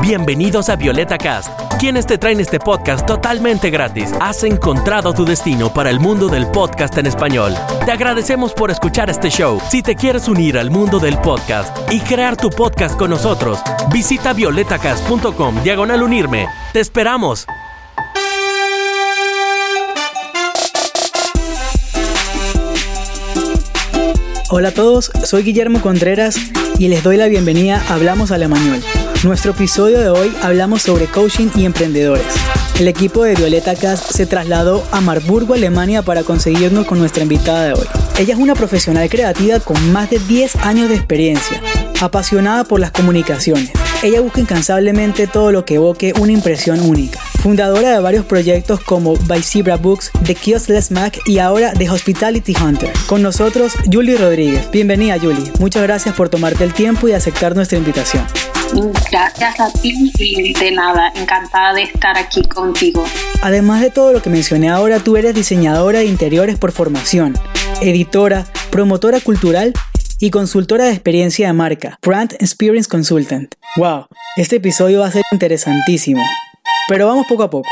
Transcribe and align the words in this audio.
Bienvenidos 0.00 0.68
a 0.68 0.76
Violeta 0.76 1.18
Cast, 1.18 1.48
quienes 1.80 2.06
te 2.06 2.16
traen 2.16 2.38
este 2.38 2.60
podcast 2.60 3.04
totalmente 3.06 3.70
gratis. 3.70 4.12
Has 4.20 4.44
encontrado 4.44 5.12
tu 5.12 5.24
destino 5.24 5.72
para 5.74 5.90
el 5.90 5.98
mundo 5.98 6.28
del 6.28 6.46
podcast 6.46 6.96
en 6.98 7.06
español. 7.06 7.54
Te 7.84 7.90
agradecemos 7.90 8.52
por 8.52 8.70
escuchar 8.70 9.10
este 9.10 9.30
show. 9.30 9.60
Si 9.68 9.82
te 9.82 9.96
quieres 9.96 10.28
unir 10.28 10.58
al 10.58 10.70
mundo 10.70 11.00
del 11.00 11.18
podcast 11.18 11.76
y 11.90 12.00
crear 12.00 12.36
tu 12.36 12.50
podcast 12.50 12.96
con 12.96 13.10
nosotros, 13.10 13.58
visita 13.92 14.32
violetacast.com 14.32 15.62
diagonal 15.64 16.02
unirme. 16.02 16.46
Te 16.72 16.80
esperamos. 16.80 17.46
Hola 24.48 24.68
a 24.68 24.72
todos, 24.72 25.10
soy 25.24 25.42
Guillermo 25.42 25.80
Contreras 25.80 26.36
y 26.78 26.86
les 26.86 27.02
doy 27.02 27.16
la 27.16 27.26
bienvenida 27.26 27.82
a 27.88 27.94
Hablamos 27.94 28.30
Alemañol. 28.30 28.80
Nuestro 29.24 29.52
episodio 29.52 29.98
de 29.98 30.08
hoy 30.10 30.32
hablamos 30.42 30.82
sobre 30.82 31.06
coaching 31.06 31.48
y 31.56 31.64
emprendedores. 31.64 32.26
El 32.78 32.86
equipo 32.86 33.24
de 33.24 33.34
Violeta 33.34 33.74
Cast 33.74 34.12
se 34.12 34.26
trasladó 34.26 34.86
a 34.92 35.00
Marburgo, 35.00 35.54
Alemania 35.54 36.02
para 36.02 36.22
conseguirnos 36.22 36.86
con 36.86 36.98
nuestra 36.98 37.22
invitada 37.22 37.64
de 37.64 37.72
hoy. 37.72 37.86
Ella 38.18 38.34
es 38.34 38.40
una 38.40 38.54
profesional 38.54 39.08
creativa 39.08 39.58
con 39.60 39.90
más 39.90 40.10
de 40.10 40.18
10 40.18 40.56
años 40.56 40.90
de 40.90 40.96
experiencia, 40.96 41.62
apasionada 42.00 42.64
por 42.64 42.78
las 42.78 42.90
comunicaciones. 42.90 43.70
Ella 44.02 44.20
busca 44.20 44.40
incansablemente 44.40 45.26
todo 45.26 45.50
lo 45.50 45.64
que 45.64 45.76
evoque 45.76 46.12
una 46.20 46.32
impresión 46.32 46.80
única. 46.80 47.18
Fundadora 47.42 47.92
de 47.92 48.00
varios 48.00 48.26
proyectos 48.26 48.80
como 48.80 49.16
By 49.16 49.42
Zebra 49.42 49.76
Books, 49.76 50.10
The 50.24 50.34
Kioskless 50.34 50.90
Mac 50.90 51.18
y 51.24 51.38
ahora 51.38 51.72
The 51.72 51.88
Hospitality 51.88 52.54
Hunter. 52.62 52.92
Con 53.06 53.22
nosotros, 53.22 53.72
Julie 53.90 54.18
Rodríguez. 54.18 54.70
Bienvenida, 54.70 55.18
Julie. 55.18 55.50
Muchas 55.58 55.82
gracias 55.82 56.14
por 56.14 56.28
tomarte 56.28 56.64
el 56.64 56.74
tiempo 56.74 57.08
y 57.08 57.12
aceptar 57.12 57.56
nuestra 57.56 57.78
invitación. 57.78 58.26
Gracias 59.10 59.60
a 59.60 59.70
ti 59.72 60.12
y 60.18 60.52
de 60.52 60.72
nada, 60.72 61.12
encantada 61.14 61.74
de 61.74 61.84
estar 61.84 62.18
aquí 62.18 62.42
contigo. 62.42 63.04
Además 63.42 63.80
de 63.80 63.90
todo 63.90 64.12
lo 64.12 64.22
que 64.22 64.30
mencioné 64.30 64.68
ahora, 64.68 65.00
tú 65.00 65.16
eres 65.16 65.34
diseñadora 65.34 66.00
de 66.00 66.06
interiores 66.06 66.58
por 66.58 66.72
formación, 66.72 67.34
editora, 67.80 68.44
promotora 68.70 69.20
cultural 69.20 69.72
y 70.18 70.30
consultora 70.30 70.84
de 70.84 70.92
experiencia 70.92 71.46
de 71.46 71.52
marca, 71.52 71.98
Brand 72.02 72.34
Experience 72.40 72.88
Consultant. 72.88 73.54
¡Wow! 73.76 74.06
Este 74.36 74.56
episodio 74.56 75.00
va 75.00 75.06
a 75.06 75.12
ser 75.12 75.22
interesantísimo. 75.32 76.22
Pero 76.88 77.06
vamos 77.06 77.26
poco 77.26 77.42
a 77.42 77.50
poco. 77.50 77.68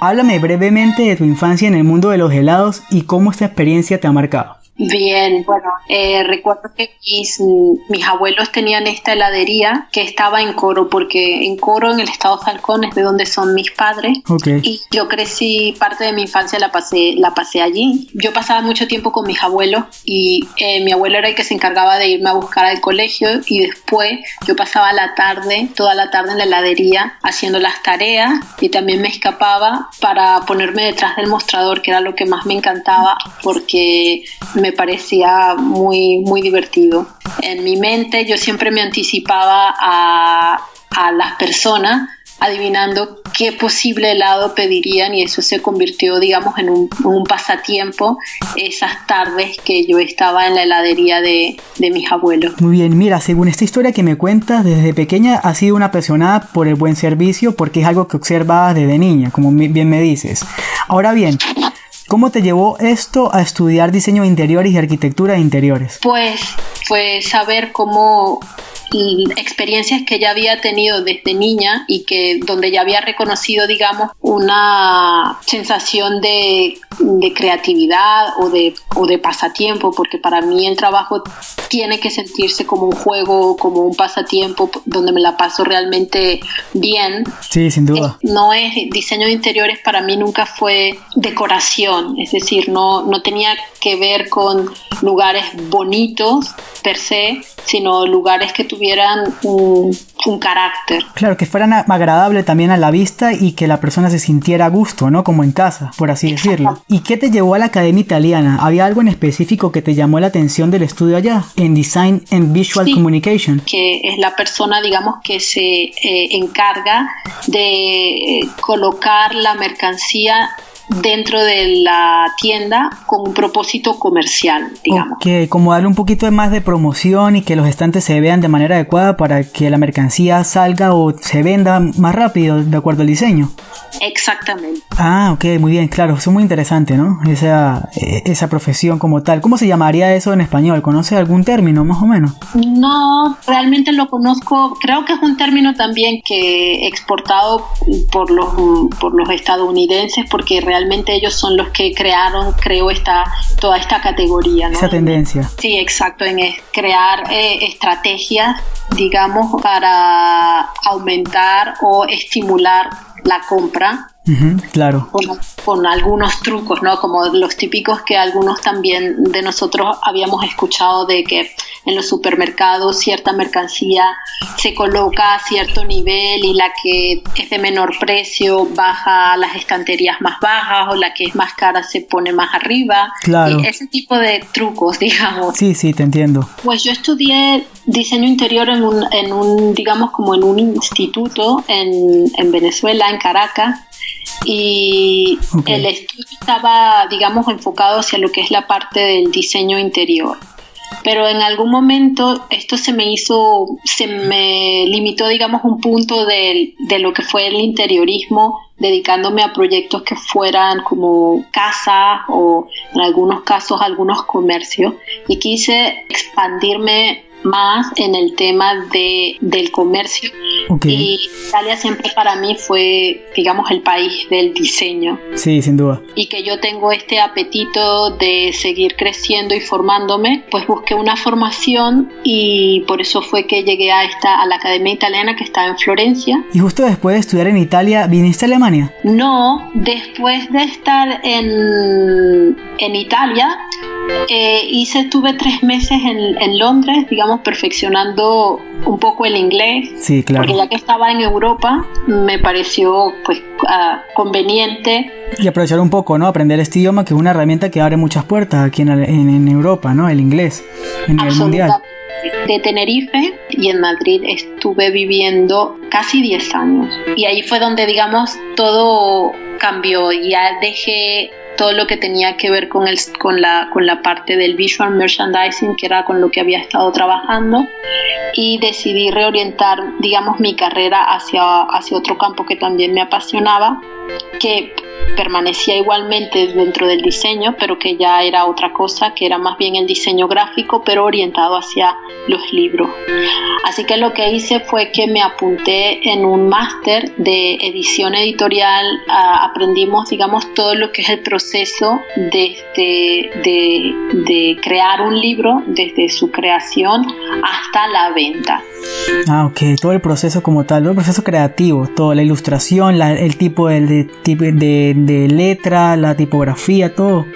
Háblame 0.00 0.38
brevemente 0.38 1.02
de 1.02 1.16
tu 1.16 1.24
infancia 1.24 1.66
en 1.66 1.74
el 1.74 1.84
mundo 1.84 2.10
de 2.10 2.18
los 2.18 2.32
helados 2.32 2.82
y 2.90 3.02
cómo 3.02 3.30
esta 3.30 3.46
experiencia 3.46 3.98
te 3.98 4.06
ha 4.06 4.12
marcado. 4.12 4.57
Bien, 4.78 5.44
bueno, 5.44 5.72
eh, 5.88 6.22
recuerdo 6.22 6.70
que 6.76 6.92
mis, 7.04 7.40
mis, 7.88 8.06
abuelos 8.06 8.52
tenían 8.52 8.86
esta 8.86 9.12
heladería 9.12 9.88
que 9.90 10.02
estaba 10.02 10.40
en 10.40 10.52
Coro, 10.52 10.88
porque 10.88 11.46
en 11.46 11.56
Coro, 11.56 11.92
en 11.92 11.98
el 11.98 12.08
estado 12.08 12.38
Falcón, 12.38 12.84
es 12.84 12.94
de 12.94 13.02
donde 13.02 13.26
son 13.26 13.54
mis 13.54 13.72
padres. 13.72 14.18
Y 14.62 14.80
yo 14.92 15.08
crecí, 15.08 15.74
parte 15.80 16.04
de 16.04 16.12
mi 16.12 16.22
infancia 16.22 16.60
la 16.60 16.70
pasé, 16.70 17.14
la 17.16 17.34
pasé 17.34 17.60
allí. 17.60 18.08
Yo 18.14 18.32
pasaba 18.32 18.62
mucho 18.62 18.86
tiempo 18.86 19.10
con 19.10 19.26
mis 19.26 19.42
abuelos 19.42 19.84
y 20.04 20.48
eh, 20.58 20.82
mi 20.84 20.92
abuelo 20.92 21.18
era 21.18 21.28
el 21.28 21.34
que 21.34 21.42
se 21.42 21.54
encargaba 21.54 21.98
de 21.98 22.10
irme 22.10 22.30
a 22.30 22.34
buscar 22.34 22.64
al 22.64 22.80
colegio 22.80 23.28
y 23.46 23.66
después 23.66 24.20
yo 24.46 24.54
pasaba 24.54 24.92
la 24.92 25.16
tarde, 25.16 25.70
toda 25.74 25.96
la 25.96 26.10
tarde 26.10 26.32
en 26.32 26.38
la 26.38 26.44
heladería 26.44 27.18
haciendo 27.24 27.58
las 27.58 27.82
tareas 27.82 28.30
y 28.60 28.68
también 28.68 29.02
me 29.02 29.08
escapaba 29.08 29.88
para 30.00 30.40
ponerme 30.46 30.84
detrás 30.84 31.16
del 31.16 31.26
mostrador, 31.26 31.82
que 31.82 31.90
era 31.90 32.00
lo 32.00 32.14
que 32.14 32.26
más 32.26 32.46
me 32.46 32.54
encantaba 32.54 33.18
porque 33.42 34.22
me 34.54 34.67
me 34.68 34.72
parecía 34.72 35.54
muy, 35.56 36.18
muy 36.18 36.42
divertido. 36.42 37.06
En 37.40 37.64
mi 37.64 37.76
mente 37.76 38.26
yo 38.26 38.36
siempre 38.36 38.70
me 38.70 38.82
anticipaba 38.82 39.74
a, 39.80 40.60
a 40.90 41.12
las 41.12 41.36
personas 41.36 42.10
adivinando 42.40 43.20
qué 43.36 43.52
posible 43.52 44.12
helado 44.12 44.54
pedirían 44.54 45.14
y 45.14 45.22
eso 45.22 45.42
se 45.42 45.60
convirtió, 45.60 46.20
digamos, 46.20 46.56
en 46.58 46.68
un, 46.68 47.24
pasatiempo 47.28 48.18
esas 48.56 49.06
tardes 49.06 49.56
que 49.64 49.84
yo 49.86 49.98
estaba 49.98 50.46
en 50.46 50.54
la 50.54 50.62
heladería 50.62 51.20
de, 51.20 51.56
de, 51.78 51.90
mis 51.90 52.10
abuelos. 52.12 52.60
Muy 52.60 52.76
bien, 52.76 52.96
mira, 52.96 53.20
según 53.20 53.48
esta 53.48 53.64
historia 53.64 53.92
que 53.92 54.02
me 54.02 54.16
cuentas, 54.16 54.64
desde 54.64 54.94
pequeña 54.94 55.36
has 55.36 55.58
sido 55.58 55.74
una 55.74 55.86
apasionada 55.86 56.48
por 56.52 56.68
el 56.68 56.74
buen 56.76 56.94
servicio 56.94 57.56
porque 57.56 57.80
es 57.80 57.86
algo 57.86 58.06
que 58.06 58.18
observabas 58.18 58.74
desde 58.74 58.98
niña, 58.98 59.30
como 59.30 59.50
bien 59.50 59.88
me 59.88 60.00
dices. 60.00 60.44
Ahora 60.86 61.12
bien, 61.12 61.38
¿Cómo 62.08 62.30
te 62.30 62.40
llevó 62.40 62.78
esto 62.78 63.34
a 63.34 63.42
estudiar 63.42 63.92
diseño 63.92 64.22
de 64.22 64.28
interiores 64.28 64.72
y 64.72 64.78
arquitectura 64.78 65.34
de 65.34 65.40
interiores? 65.40 65.98
Pues 66.02 66.40
fue 66.86 67.20
saber 67.20 67.70
cómo 67.70 68.40
experiencias 69.36 70.02
que 70.06 70.18
ya 70.18 70.30
había 70.30 70.60
tenido 70.60 71.02
desde 71.02 71.34
niña 71.34 71.84
y 71.88 72.04
que 72.04 72.40
donde 72.44 72.70
ya 72.70 72.80
había 72.80 73.00
reconocido, 73.00 73.66
digamos, 73.66 74.10
una 74.20 75.38
sensación 75.46 76.20
de, 76.20 76.78
de 76.98 77.34
creatividad 77.34 78.34
o 78.38 78.50
de, 78.50 78.74
o 78.96 79.06
de 79.06 79.18
pasatiempo, 79.18 79.92
porque 79.92 80.18
para 80.18 80.40
mí 80.40 80.66
el 80.66 80.76
trabajo 80.76 81.22
tiene 81.68 82.00
que 82.00 82.10
sentirse 82.10 82.66
como 82.66 82.86
un 82.86 82.92
juego, 82.92 83.56
como 83.56 83.82
un 83.82 83.94
pasatiempo 83.94 84.70
donde 84.86 85.12
me 85.12 85.20
la 85.20 85.36
paso 85.36 85.64
realmente 85.64 86.40
bien. 86.72 87.24
Sí, 87.48 87.70
sin 87.70 87.86
duda. 87.86 88.18
No 88.22 88.52
es 88.52 88.74
diseño 88.90 89.26
de 89.26 89.32
interiores 89.32 89.78
para 89.84 90.00
mí 90.00 90.16
nunca 90.16 90.46
fue 90.46 90.98
decoración, 91.14 92.18
es 92.18 92.32
decir, 92.32 92.68
no, 92.68 93.02
no 93.02 93.22
tenía 93.22 93.56
que 93.80 93.96
ver 93.96 94.28
con 94.28 94.70
lugares 95.02 95.44
bonitos 95.68 96.54
per 96.82 96.96
se, 96.96 97.40
sino 97.64 98.06
lugares 98.06 98.52
que 98.52 98.64
tuvieran 98.78 99.34
un, 99.42 99.92
carácter. 100.40 101.04
Claro, 101.14 101.36
que 101.36 101.46
fueran 101.46 101.72
agradables 101.72 102.44
también 102.44 102.70
a 102.70 102.76
la 102.76 102.90
vista 102.90 103.32
y 103.32 103.52
que 103.52 103.66
la 103.66 103.80
persona 103.80 104.10
se 104.10 104.18
sintiera 104.18 104.66
a 104.66 104.68
gusto, 104.68 105.10
¿no? 105.10 105.24
Como 105.24 105.42
en 105.42 105.52
casa, 105.52 105.90
por 105.96 106.10
así 106.10 106.30
decirlo. 106.30 106.82
¿Y 106.86 107.00
qué 107.00 107.16
te 107.16 107.30
llevó 107.30 107.54
a 107.54 107.58
la 107.58 107.66
Academia 107.66 108.02
Italiana? 108.02 108.58
¿Había 108.60 108.84
algo 108.84 109.00
en 109.00 109.08
específico 109.08 109.72
que 109.72 109.80
te 109.80 109.94
llamó 109.94 110.20
la 110.20 110.26
atención 110.26 110.70
del 110.70 110.82
estudio 110.82 111.16
allá, 111.16 111.44
en 111.56 111.74
Design 111.74 112.24
and 112.30 112.52
Visual 112.52 112.90
Communication? 112.92 113.62
Que 113.64 114.00
es 114.04 114.18
la 114.18 114.36
persona, 114.36 114.82
digamos, 114.82 115.16
que 115.24 115.40
se 115.40 115.60
eh, 115.60 115.92
encarga 116.32 117.08
de 117.46 118.40
colocar 118.60 119.34
la 119.34 119.54
mercancía 119.54 120.50
dentro 121.02 121.42
de 121.44 121.82
la 121.82 122.32
tienda 122.40 122.90
con 123.06 123.28
un 123.28 123.34
propósito 123.34 123.98
comercial, 123.98 124.72
digamos. 124.84 125.18
Ok, 125.18 125.48
como 125.48 125.72
darle 125.72 125.88
un 125.88 125.94
poquito 125.94 126.30
más 126.30 126.50
de 126.50 126.60
promoción 126.60 127.36
y 127.36 127.42
que 127.42 127.56
los 127.56 127.68
estantes 127.68 128.04
se 128.04 128.20
vean 128.20 128.40
de 128.40 128.48
manera 128.48 128.76
adecuada 128.76 129.16
para 129.16 129.44
que 129.44 129.70
la 129.70 129.78
mercancía 129.78 130.42
salga 130.44 130.94
o 130.94 131.16
se 131.16 131.42
venda 131.42 131.80
más 131.80 132.14
rápido 132.14 132.62
de 132.62 132.76
acuerdo 132.76 133.02
al 133.02 133.08
diseño. 133.08 133.50
Exactamente. 134.00 134.82
Ah, 134.96 135.30
ok, 135.32 135.60
muy 135.60 135.72
bien, 135.72 135.88
claro, 135.88 136.14
eso 136.14 136.30
es 136.30 136.34
muy 136.34 136.42
interesante, 136.42 136.96
¿no? 136.96 137.20
Esa, 137.28 137.88
eh, 137.96 138.22
esa 138.26 138.48
profesión 138.48 138.98
como 138.98 139.22
tal. 139.22 139.40
¿Cómo 139.40 139.56
se 139.56 139.66
llamaría 139.66 140.14
eso 140.14 140.32
en 140.32 140.40
español? 140.40 140.82
¿Conoce 140.82 141.16
algún 141.16 141.44
término 141.44 141.84
más 141.84 142.02
o 142.02 142.06
menos? 142.06 142.32
No, 142.54 143.36
realmente 143.46 143.92
lo 143.92 144.08
conozco, 144.08 144.76
creo 144.80 145.04
que 145.04 145.14
es 145.14 145.22
un 145.22 145.36
término 145.36 145.74
también 145.74 146.20
que 146.24 146.86
exportado 146.86 147.66
por 148.10 148.30
los, 148.30 148.48
por 149.00 149.14
los 149.14 149.28
estadounidenses 149.30 150.26
porque 150.30 150.60
realmente 150.60 150.77
ellos 151.14 151.34
son 151.34 151.56
los 151.56 151.68
que 151.68 151.92
crearon, 151.92 152.52
creo, 152.52 152.90
esta, 152.90 153.24
toda 153.60 153.78
esta 153.78 154.00
categoría, 154.00 154.68
¿no? 154.68 154.76
Esa 154.76 154.88
tendencia. 154.88 155.48
Sí, 155.58 155.78
exacto, 155.78 156.24
en 156.24 156.38
crear 156.72 157.30
eh, 157.30 157.58
estrategias, 157.66 158.60
digamos, 158.96 159.60
para 159.62 160.60
aumentar 160.84 161.74
o 161.82 162.04
estimular 162.06 162.88
la 163.24 163.40
compra 163.48 164.08
claro. 164.72 165.08
Con, 165.64 165.86
algunos 165.86 166.40
trucos, 166.40 166.82
¿no? 166.82 166.98
Como 166.98 167.26
los 167.26 167.56
típicos 167.56 168.02
que 168.02 168.16
algunos 168.16 168.60
también 168.60 169.22
de 169.24 169.42
nosotros 169.42 169.96
habíamos 170.02 170.44
escuchado 170.44 171.06
de 171.06 171.24
que 171.24 171.50
en 171.84 171.94
los 171.94 172.08
supermercados 172.08 172.98
cierta 172.98 173.32
mercancía 173.32 174.16
se 174.56 174.74
coloca 174.74 175.34
a 175.34 175.40
cierto 175.40 175.84
nivel 175.84 176.44
y 176.44 176.54
la 176.54 176.70
que 176.82 177.22
es 177.36 177.50
de 177.50 177.58
menor 177.58 177.98
precio 177.98 178.66
baja 178.74 179.32
a 179.32 179.36
las 179.36 179.56
estanterías 179.56 180.20
más 180.20 180.38
bajas 180.40 180.88
o 180.90 180.96
la 180.96 181.14
que 181.14 181.24
es 181.24 181.34
más 181.34 181.54
cara 181.54 181.82
se 181.82 182.02
pone 182.02 182.32
más 182.32 182.54
arriba. 182.54 183.12
Claro. 183.22 183.60
ese 183.60 183.86
tipo 183.86 184.16
de 184.16 184.44
trucos, 184.52 184.98
digamos. 184.98 185.56
Sí, 185.56 185.74
sí, 185.74 185.92
te 185.92 186.02
entiendo. 186.02 186.48
Pues 186.62 186.82
yo 186.84 186.92
estudié 186.92 187.66
diseño 187.86 188.26
interior 188.26 188.68
en 188.68 188.82
un, 188.82 189.12
en 189.12 189.32
un 189.32 189.74
digamos, 189.74 190.10
como 190.10 190.34
en 190.34 190.44
un 190.44 190.58
instituto 190.58 191.64
en, 191.68 192.30
en 192.36 192.52
Venezuela, 192.52 193.08
en 193.10 193.18
Caracas 193.18 193.87
y 194.44 195.38
el 195.66 195.86
estudio 195.86 196.24
estaba, 196.40 197.06
digamos, 197.10 197.48
enfocado 197.48 198.00
hacia 198.00 198.18
lo 198.18 198.30
que 198.30 198.40
es 198.40 198.50
la 198.50 198.66
parte 198.66 199.00
del 199.00 199.30
diseño 199.30 199.78
interior. 199.78 200.38
Pero 201.04 201.28
en 201.28 201.36
algún 201.38 201.70
momento 201.70 202.46
esto 202.50 202.76
se 202.76 202.92
me 202.92 203.12
hizo, 203.12 203.66
se 203.84 204.06
me 204.06 204.86
limitó, 204.86 205.28
digamos, 205.28 205.62
un 205.64 205.80
punto 205.80 206.24
de, 206.24 206.74
de 206.78 206.98
lo 206.98 207.12
que 207.12 207.22
fue 207.22 207.46
el 207.46 207.54
interiorismo, 207.54 208.58
dedicándome 208.78 209.42
a 209.42 209.52
proyectos 209.52 210.02
que 210.02 210.16
fueran 210.16 210.82
como 210.82 211.44
casas 211.50 212.20
o 212.28 212.68
en 212.94 213.00
algunos 213.00 213.42
casos 213.42 213.80
algunos 213.80 214.22
comercios. 214.24 214.94
Y 215.28 215.38
quise 215.38 216.04
expandirme 216.08 217.27
más 217.44 217.86
en 217.96 218.14
el 218.14 218.34
tema 218.34 218.86
de, 218.92 219.36
del 219.40 219.70
comercio. 219.70 220.30
Y 220.84 221.18
Italia 221.48 221.76
siempre 221.76 222.10
para 222.14 222.36
mí 222.36 222.56
fue, 222.56 223.26
digamos, 223.34 223.70
el 223.70 223.80
país 223.80 224.28
del 224.30 224.52
diseño. 224.54 225.18
Sí, 225.34 225.62
sin 225.62 225.76
duda. 225.76 226.02
Y 226.14 226.26
que 226.26 226.42
yo 226.42 226.60
tengo 226.60 226.92
este 226.92 227.20
apetito 227.20 228.10
de 228.10 228.52
seguir 228.52 228.96
creciendo 228.96 229.54
y 229.54 229.60
formándome, 229.60 230.44
pues 230.50 230.66
busqué 230.66 230.94
una 230.94 231.16
formación 231.16 232.12
y 232.22 232.84
por 232.86 233.00
eso 233.00 233.22
fue 233.22 233.46
que 233.46 233.64
llegué 233.64 233.90
a 233.90 234.04
esta 234.04 234.40
a 234.40 234.46
la 234.46 234.56
Academia 234.56 234.92
Italiana 234.92 235.36
que 235.36 235.44
está 235.44 235.66
en 235.66 235.78
Florencia. 235.78 236.44
¿Y 236.52 236.58
justo 236.58 236.82
después 236.82 237.14
de 237.14 237.20
estudiar 237.20 237.46
en 237.48 237.56
Italia 237.56 238.06
viniste 238.06 238.44
a 238.44 238.48
Alemania? 238.48 238.92
No, 239.04 239.70
después 239.74 240.50
de 240.52 240.62
estar 240.64 241.20
en, 241.22 242.56
en 242.78 242.94
Italia, 242.94 243.58
eh, 244.28 244.62
hice, 244.70 245.00
estuve 245.00 245.34
tres 245.34 245.62
meses 245.62 245.98
en, 246.02 246.40
en, 246.40 246.58
Londres, 246.58 247.06
digamos, 247.10 247.27
perfeccionando 247.36 248.60
un 248.86 248.98
poco 248.98 249.26
el 249.26 249.36
inglés. 249.36 249.90
Sí, 249.98 250.22
claro. 250.22 250.46
Porque 250.46 250.58
ya 250.58 250.68
que 250.68 250.76
estaba 250.76 251.10
en 251.10 251.20
Europa, 251.20 251.86
me 252.06 252.38
pareció 252.38 253.12
pues 253.24 253.38
uh, 253.38 254.14
conveniente. 254.14 255.12
Y 255.38 255.46
aprovechar 255.46 255.80
un 255.80 255.90
poco, 255.90 256.18
¿no? 256.18 256.26
Aprender 256.26 256.58
este 256.60 256.78
idioma, 256.78 257.04
que 257.04 257.14
es 257.14 257.20
una 257.20 257.30
herramienta 257.30 257.70
que 257.70 257.80
abre 257.80 257.96
muchas 257.96 258.24
puertas 258.24 258.66
aquí 258.66 258.82
en, 258.82 258.88
en, 258.90 259.28
en 259.28 259.48
Europa, 259.48 259.94
¿no? 259.94 260.08
El 260.08 260.20
inglés, 260.20 260.64
en 261.06 261.20
el 261.20 261.34
mundial. 261.34 261.72
De 262.46 262.58
Tenerife 262.58 263.38
y 263.50 263.70
en 263.70 263.80
Madrid 263.80 264.22
estuve 264.26 264.90
viviendo 264.90 265.76
casi 265.90 266.20
10 266.20 266.54
años. 266.54 266.94
Y 267.16 267.26
ahí 267.26 267.42
fue 267.42 267.60
donde, 267.60 267.86
digamos, 267.86 268.36
todo 268.56 269.32
cambió. 269.58 270.10
Ya 270.12 270.58
dejé 270.60 271.30
todo 271.58 271.72
lo 271.72 271.86
que 271.86 271.98
tenía 271.98 272.36
que 272.36 272.50
ver 272.50 272.68
con, 272.68 272.86
el, 272.88 272.96
con, 273.18 273.42
la, 273.42 273.68
con 273.72 273.84
la 273.84 274.00
parte 274.00 274.36
del 274.36 274.54
visual 274.54 274.92
merchandising, 274.92 275.76
que 275.76 275.86
era 275.86 276.04
con 276.04 276.20
lo 276.20 276.30
que 276.30 276.40
había 276.40 276.60
estado 276.60 276.90
trabajando, 276.92 277.66
y 278.32 278.58
decidí 278.58 279.10
reorientar, 279.10 279.98
digamos, 279.98 280.38
mi 280.40 280.54
carrera 280.54 281.02
hacia, 281.12 281.62
hacia 281.62 281.98
otro 281.98 282.16
campo 282.16 282.46
que 282.46 282.56
también 282.56 282.94
me 282.94 283.02
apasionaba, 283.02 283.82
que 284.40 284.72
permanecía 285.16 285.76
igualmente 285.76 286.48
dentro 286.48 286.86
del 286.86 287.02
diseño, 287.02 287.56
pero 287.58 287.78
que 287.78 287.96
ya 287.96 288.22
era 288.22 288.46
otra 288.46 288.72
cosa, 288.72 289.14
que 289.14 289.26
era 289.26 289.38
más 289.38 289.58
bien 289.58 289.76
el 289.76 289.86
diseño 289.86 290.28
gráfico, 290.28 290.82
pero 290.84 291.04
orientado 291.04 291.56
hacia 291.56 291.96
los 292.28 292.52
libros. 292.52 292.88
Así 293.64 293.84
que 293.84 293.96
lo 293.96 294.12
que 294.12 294.30
hice 294.30 294.60
fue 294.60 294.92
que 294.92 295.06
me 295.06 295.20
apunté 295.20 296.08
en 296.10 296.24
un 296.24 296.48
máster 296.48 297.14
de 297.16 297.54
edición 297.56 298.14
editorial, 298.14 298.86
aprendimos, 299.08 300.08
digamos, 300.08 300.54
todo 300.54 300.74
lo 300.74 300.92
que 300.92 301.02
es 301.02 301.10
el 301.10 301.20
proceso 301.20 302.00
desde 302.16 303.30
de, 303.44 303.94
de 304.12 304.56
crear 304.62 305.02
un 305.02 305.18
libro, 305.18 305.62
desde 305.66 306.08
su 306.08 306.30
creación 306.30 307.04
hasta 307.42 307.88
la 307.88 308.10
venta. 308.12 308.62
Ah, 309.28 309.46
ok, 309.46 309.80
todo 309.80 309.92
el 309.92 310.00
proceso 310.00 310.42
como 310.42 310.64
tal, 310.64 310.82
todo 310.82 310.90
el 310.90 310.96
proceso 310.96 311.22
creativo, 311.22 311.88
toda 311.88 312.14
la 312.14 312.22
ilustración, 312.22 313.00
el 313.00 313.36
tipo 313.36 313.68
de, 313.68 314.08
de 314.24 314.87
letra, 314.94 315.96
la 315.96 316.16
tipografía, 316.16 316.94
todo. 316.94 317.26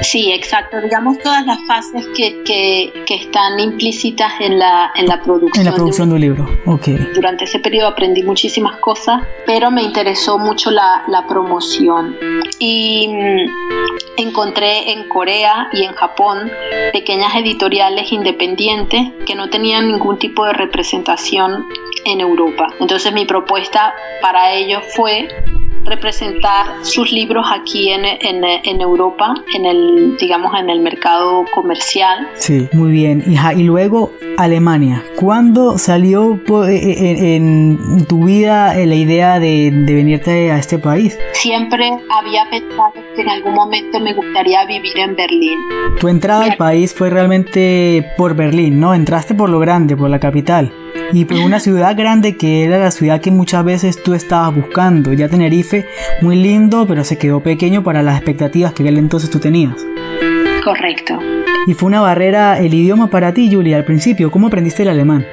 Sí, 0.00 0.32
exacto. 0.32 0.80
Digamos 0.80 1.18
todas 1.18 1.46
las 1.46 1.58
fases 1.66 2.06
que, 2.16 2.42
que, 2.44 3.04
que, 3.06 3.14
están 3.14 3.58
implícitas 3.58 4.32
en 4.40 4.58
la, 4.58 4.92
en 4.94 5.06
la 5.06 5.22
producción. 5.22 5.66
En 5.66 5.70
la 5.70 5.76
producción 5.76 6.08
de 6.08 6.14
un, 6.16 6.20
libro, 6.20 6.48
ok. 6.66 6.88
Durante 7.14 7.44
ese 7.44 7.60
periodo 7.60 7.88
aprendí 7.88 8.22
muchísimas 8.22 8.76
cosas, 8.76 9.22
pero 9.46 9.70
me 9.70 9.82
interesó 9.82 10.38
mucho 10.38 10.70
la, 10.70 11.04
la 11.08 11.26
promoción. 11.26 12.16
Y 12.58 13.08
mm, 13.08 14.20
encontré 14.22 14.92
en 14.92 15.08
Corea 15.08 15.68
y 15.72 15.84
en 15.84 15.92
Japón 15.94 16.50
pequeñas 16.92 17.34
editoriales 17.36 18.12
independientes 18.12 19.12
que 19.26 19.34
no 19.34 19.48
tenían 19.50 19.88
ningún 19.88 20.18
tipo 20.18 20.44
de 20.44 20.52
representación 20.52 21.66
en 22.04 22.20
Europa. 22.20 22.66
Entonces 22.80 23.12
mi 23.12 23.24
propuesta 23.24 23.94
para 24.20 24.52
ellos 24.52 24.82
fue 24.94 25.28
representar 25.84 26.84
sus 26.84 27.12
libros 27.12 27.46
aquí 27.50 27.90
en, 27.90 28.04
en, 28.04 28.44
en, 28.44 28.80
Europa, 28.80 29.34
en 29.54 29.66
el, 29.66 30.16
digamos, 30.18 30.52
en 30.58 30.70
el 30.70 30.80
mercado 30.80 31.44
comercial. 31.54 32.28
Sí, 32.34 32.68
muy 32.72 32.90
bien. 32.90 33.22
Y, 33.26 33.60
y 33.60 33.64
luego 33.64 34.12
Alemania. 34.36 35.02
¿Cuándo 35.16 35.78
salió 35.78 36.34
eh, 36.34 36.74
eh, 36.74 37.36
en, 37.36 38.04
tu 38.06 38.24
vida 38.24 38.78
eh, 38.78 38.86
la 38.86 38.94
idea 38.94 39.38
de, 39.40 39.70
de, 39.70 39.94
venirte 39.94 40.50
a 40.50 40.58
este 40.58 40.78
país? 40.78 41.18
Siempre 41.32 41.90
había 42.10 42.48
pensado 42.50 42.92
que 43.14 43.22
en 43.22 43.28
algún 43.28 43.54
momento 43.54 43.98
me 44.00 44.12
gustaría 44.14 44.64
vivir 44.66 44.98
en 44.98 45.16
Berlín. 45.16 45.58
Tu 46.00 46.08
entrada 46.08 46.44
al 46.44 46.56
país 46.56 46.94
fue 46.94 47.10
realmente 47.10 48.06
por 48.16 48.34
Berlín, 48.34 48.80
¿no? 48.80 48.94
Entraste 48.94 49.34
por 49.34 49.48
lo 49.48 49.58
grande, 49.58 49.96
por 49.96 50.10
la 50.10 50.20
capital. 50.20 50.72
Y 51.12 51.24
por 51.24 51.38
una 51.38 51.60
ciudad 51.60 51.96
grande 51.96 52.36
que 52.36 52.64
era 52.64 52.78
la 52.78 52.90
ciudad 52.90 53.20
que 53.20 53.30
muchas 53.30 53.64
veces 53.64 54.02
tú 54.02 54.14
estabas 54.14 54.54
buscando. 54.54 55.12
Ya 55.12 55.28
Tenerife, 55.28 55.86
muy 56.20 56.36
lindo, 56.36 56.86
pero 56.86 57.04
se 57.04 57.18
quedó 57.18 57.40
pequeño 57.40 57.82
para 57.82 58.02
las 58.02 58.16
expectativas 58.16 58.72
que 58.72 58.82
aquel 58.82 58.98
entonces 58.98 59.30
tú 59.30 59.38
tenías. 59.38 59.74
Correcto. 60.64 61.18
¿Y 61.66 61.74
fue 61.74 61.86
una 61.88 62.00
barrera 62.00 62.58
el 62.58 62.74
idioma 62.74 63.08
para 63.08 63.32
ti, 63.32 63.52
Julia, 63.52 63.76
al 63.76 63.84
principio? 63.84 64.30
¿Cómo 64.30 64.48
aprendiste 64.48 64.82
el 64.82 64.88
alemán? 64.88 65.24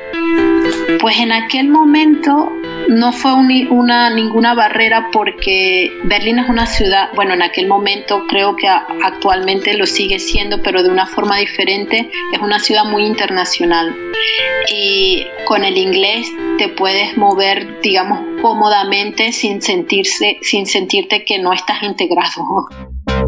Pues 1.01 1.19
en 1.19 1.31
aquel 1.31 1.69
momento 1.69 2.51
no 2.89 3.12
fue 3.12 3.33
una, 3.33 4.09
ninguna 4.09 4.53
barrera 4.53 5.09
porque 5.12 5.91
Berlín 6.03 6.39
es 6.39 6.50
una 6.50 6.65
ciudad, 6.65 7.09
bueno, 7.15 7.33
en 7.33 7.41
aquel 7.41 7.68
momento 7.68 8.25
creo 8.27 8.56
que 8.56 8.68
actualmente 8.68 9.74
lo 9.75 9.85
sigue 9.85 10.19
siendo, 10.19 10.62
pero 10.62 10.83
de 10.83 10.89
una 10.89 11.06
forma 11.06 11.38
diferente, 11.38 12.09
es 12.33 12.39
una 12.39 12.59
ciudad 12.59 12.85
muy 12.85 13.06
internacional. 13.06 13.95
Y 14.69 15.25
con 15.45 15.63
el 15.63 15.77
inglés 15.77 16.27
te 16.57 16.69
puedes 16.69 17.18
mover, 17.18 17.81
digamos, 17.81 18.19
cómodamente 18.41 19.31
sin 19.31 19.62
sentirse, 19.62 20.38
sin 20.41 20.65
sentirte 20.65 21.25
que 21.25 21.39
no 21.39 21.53
estás 21.53 21.83
integrado. 21.83 22.44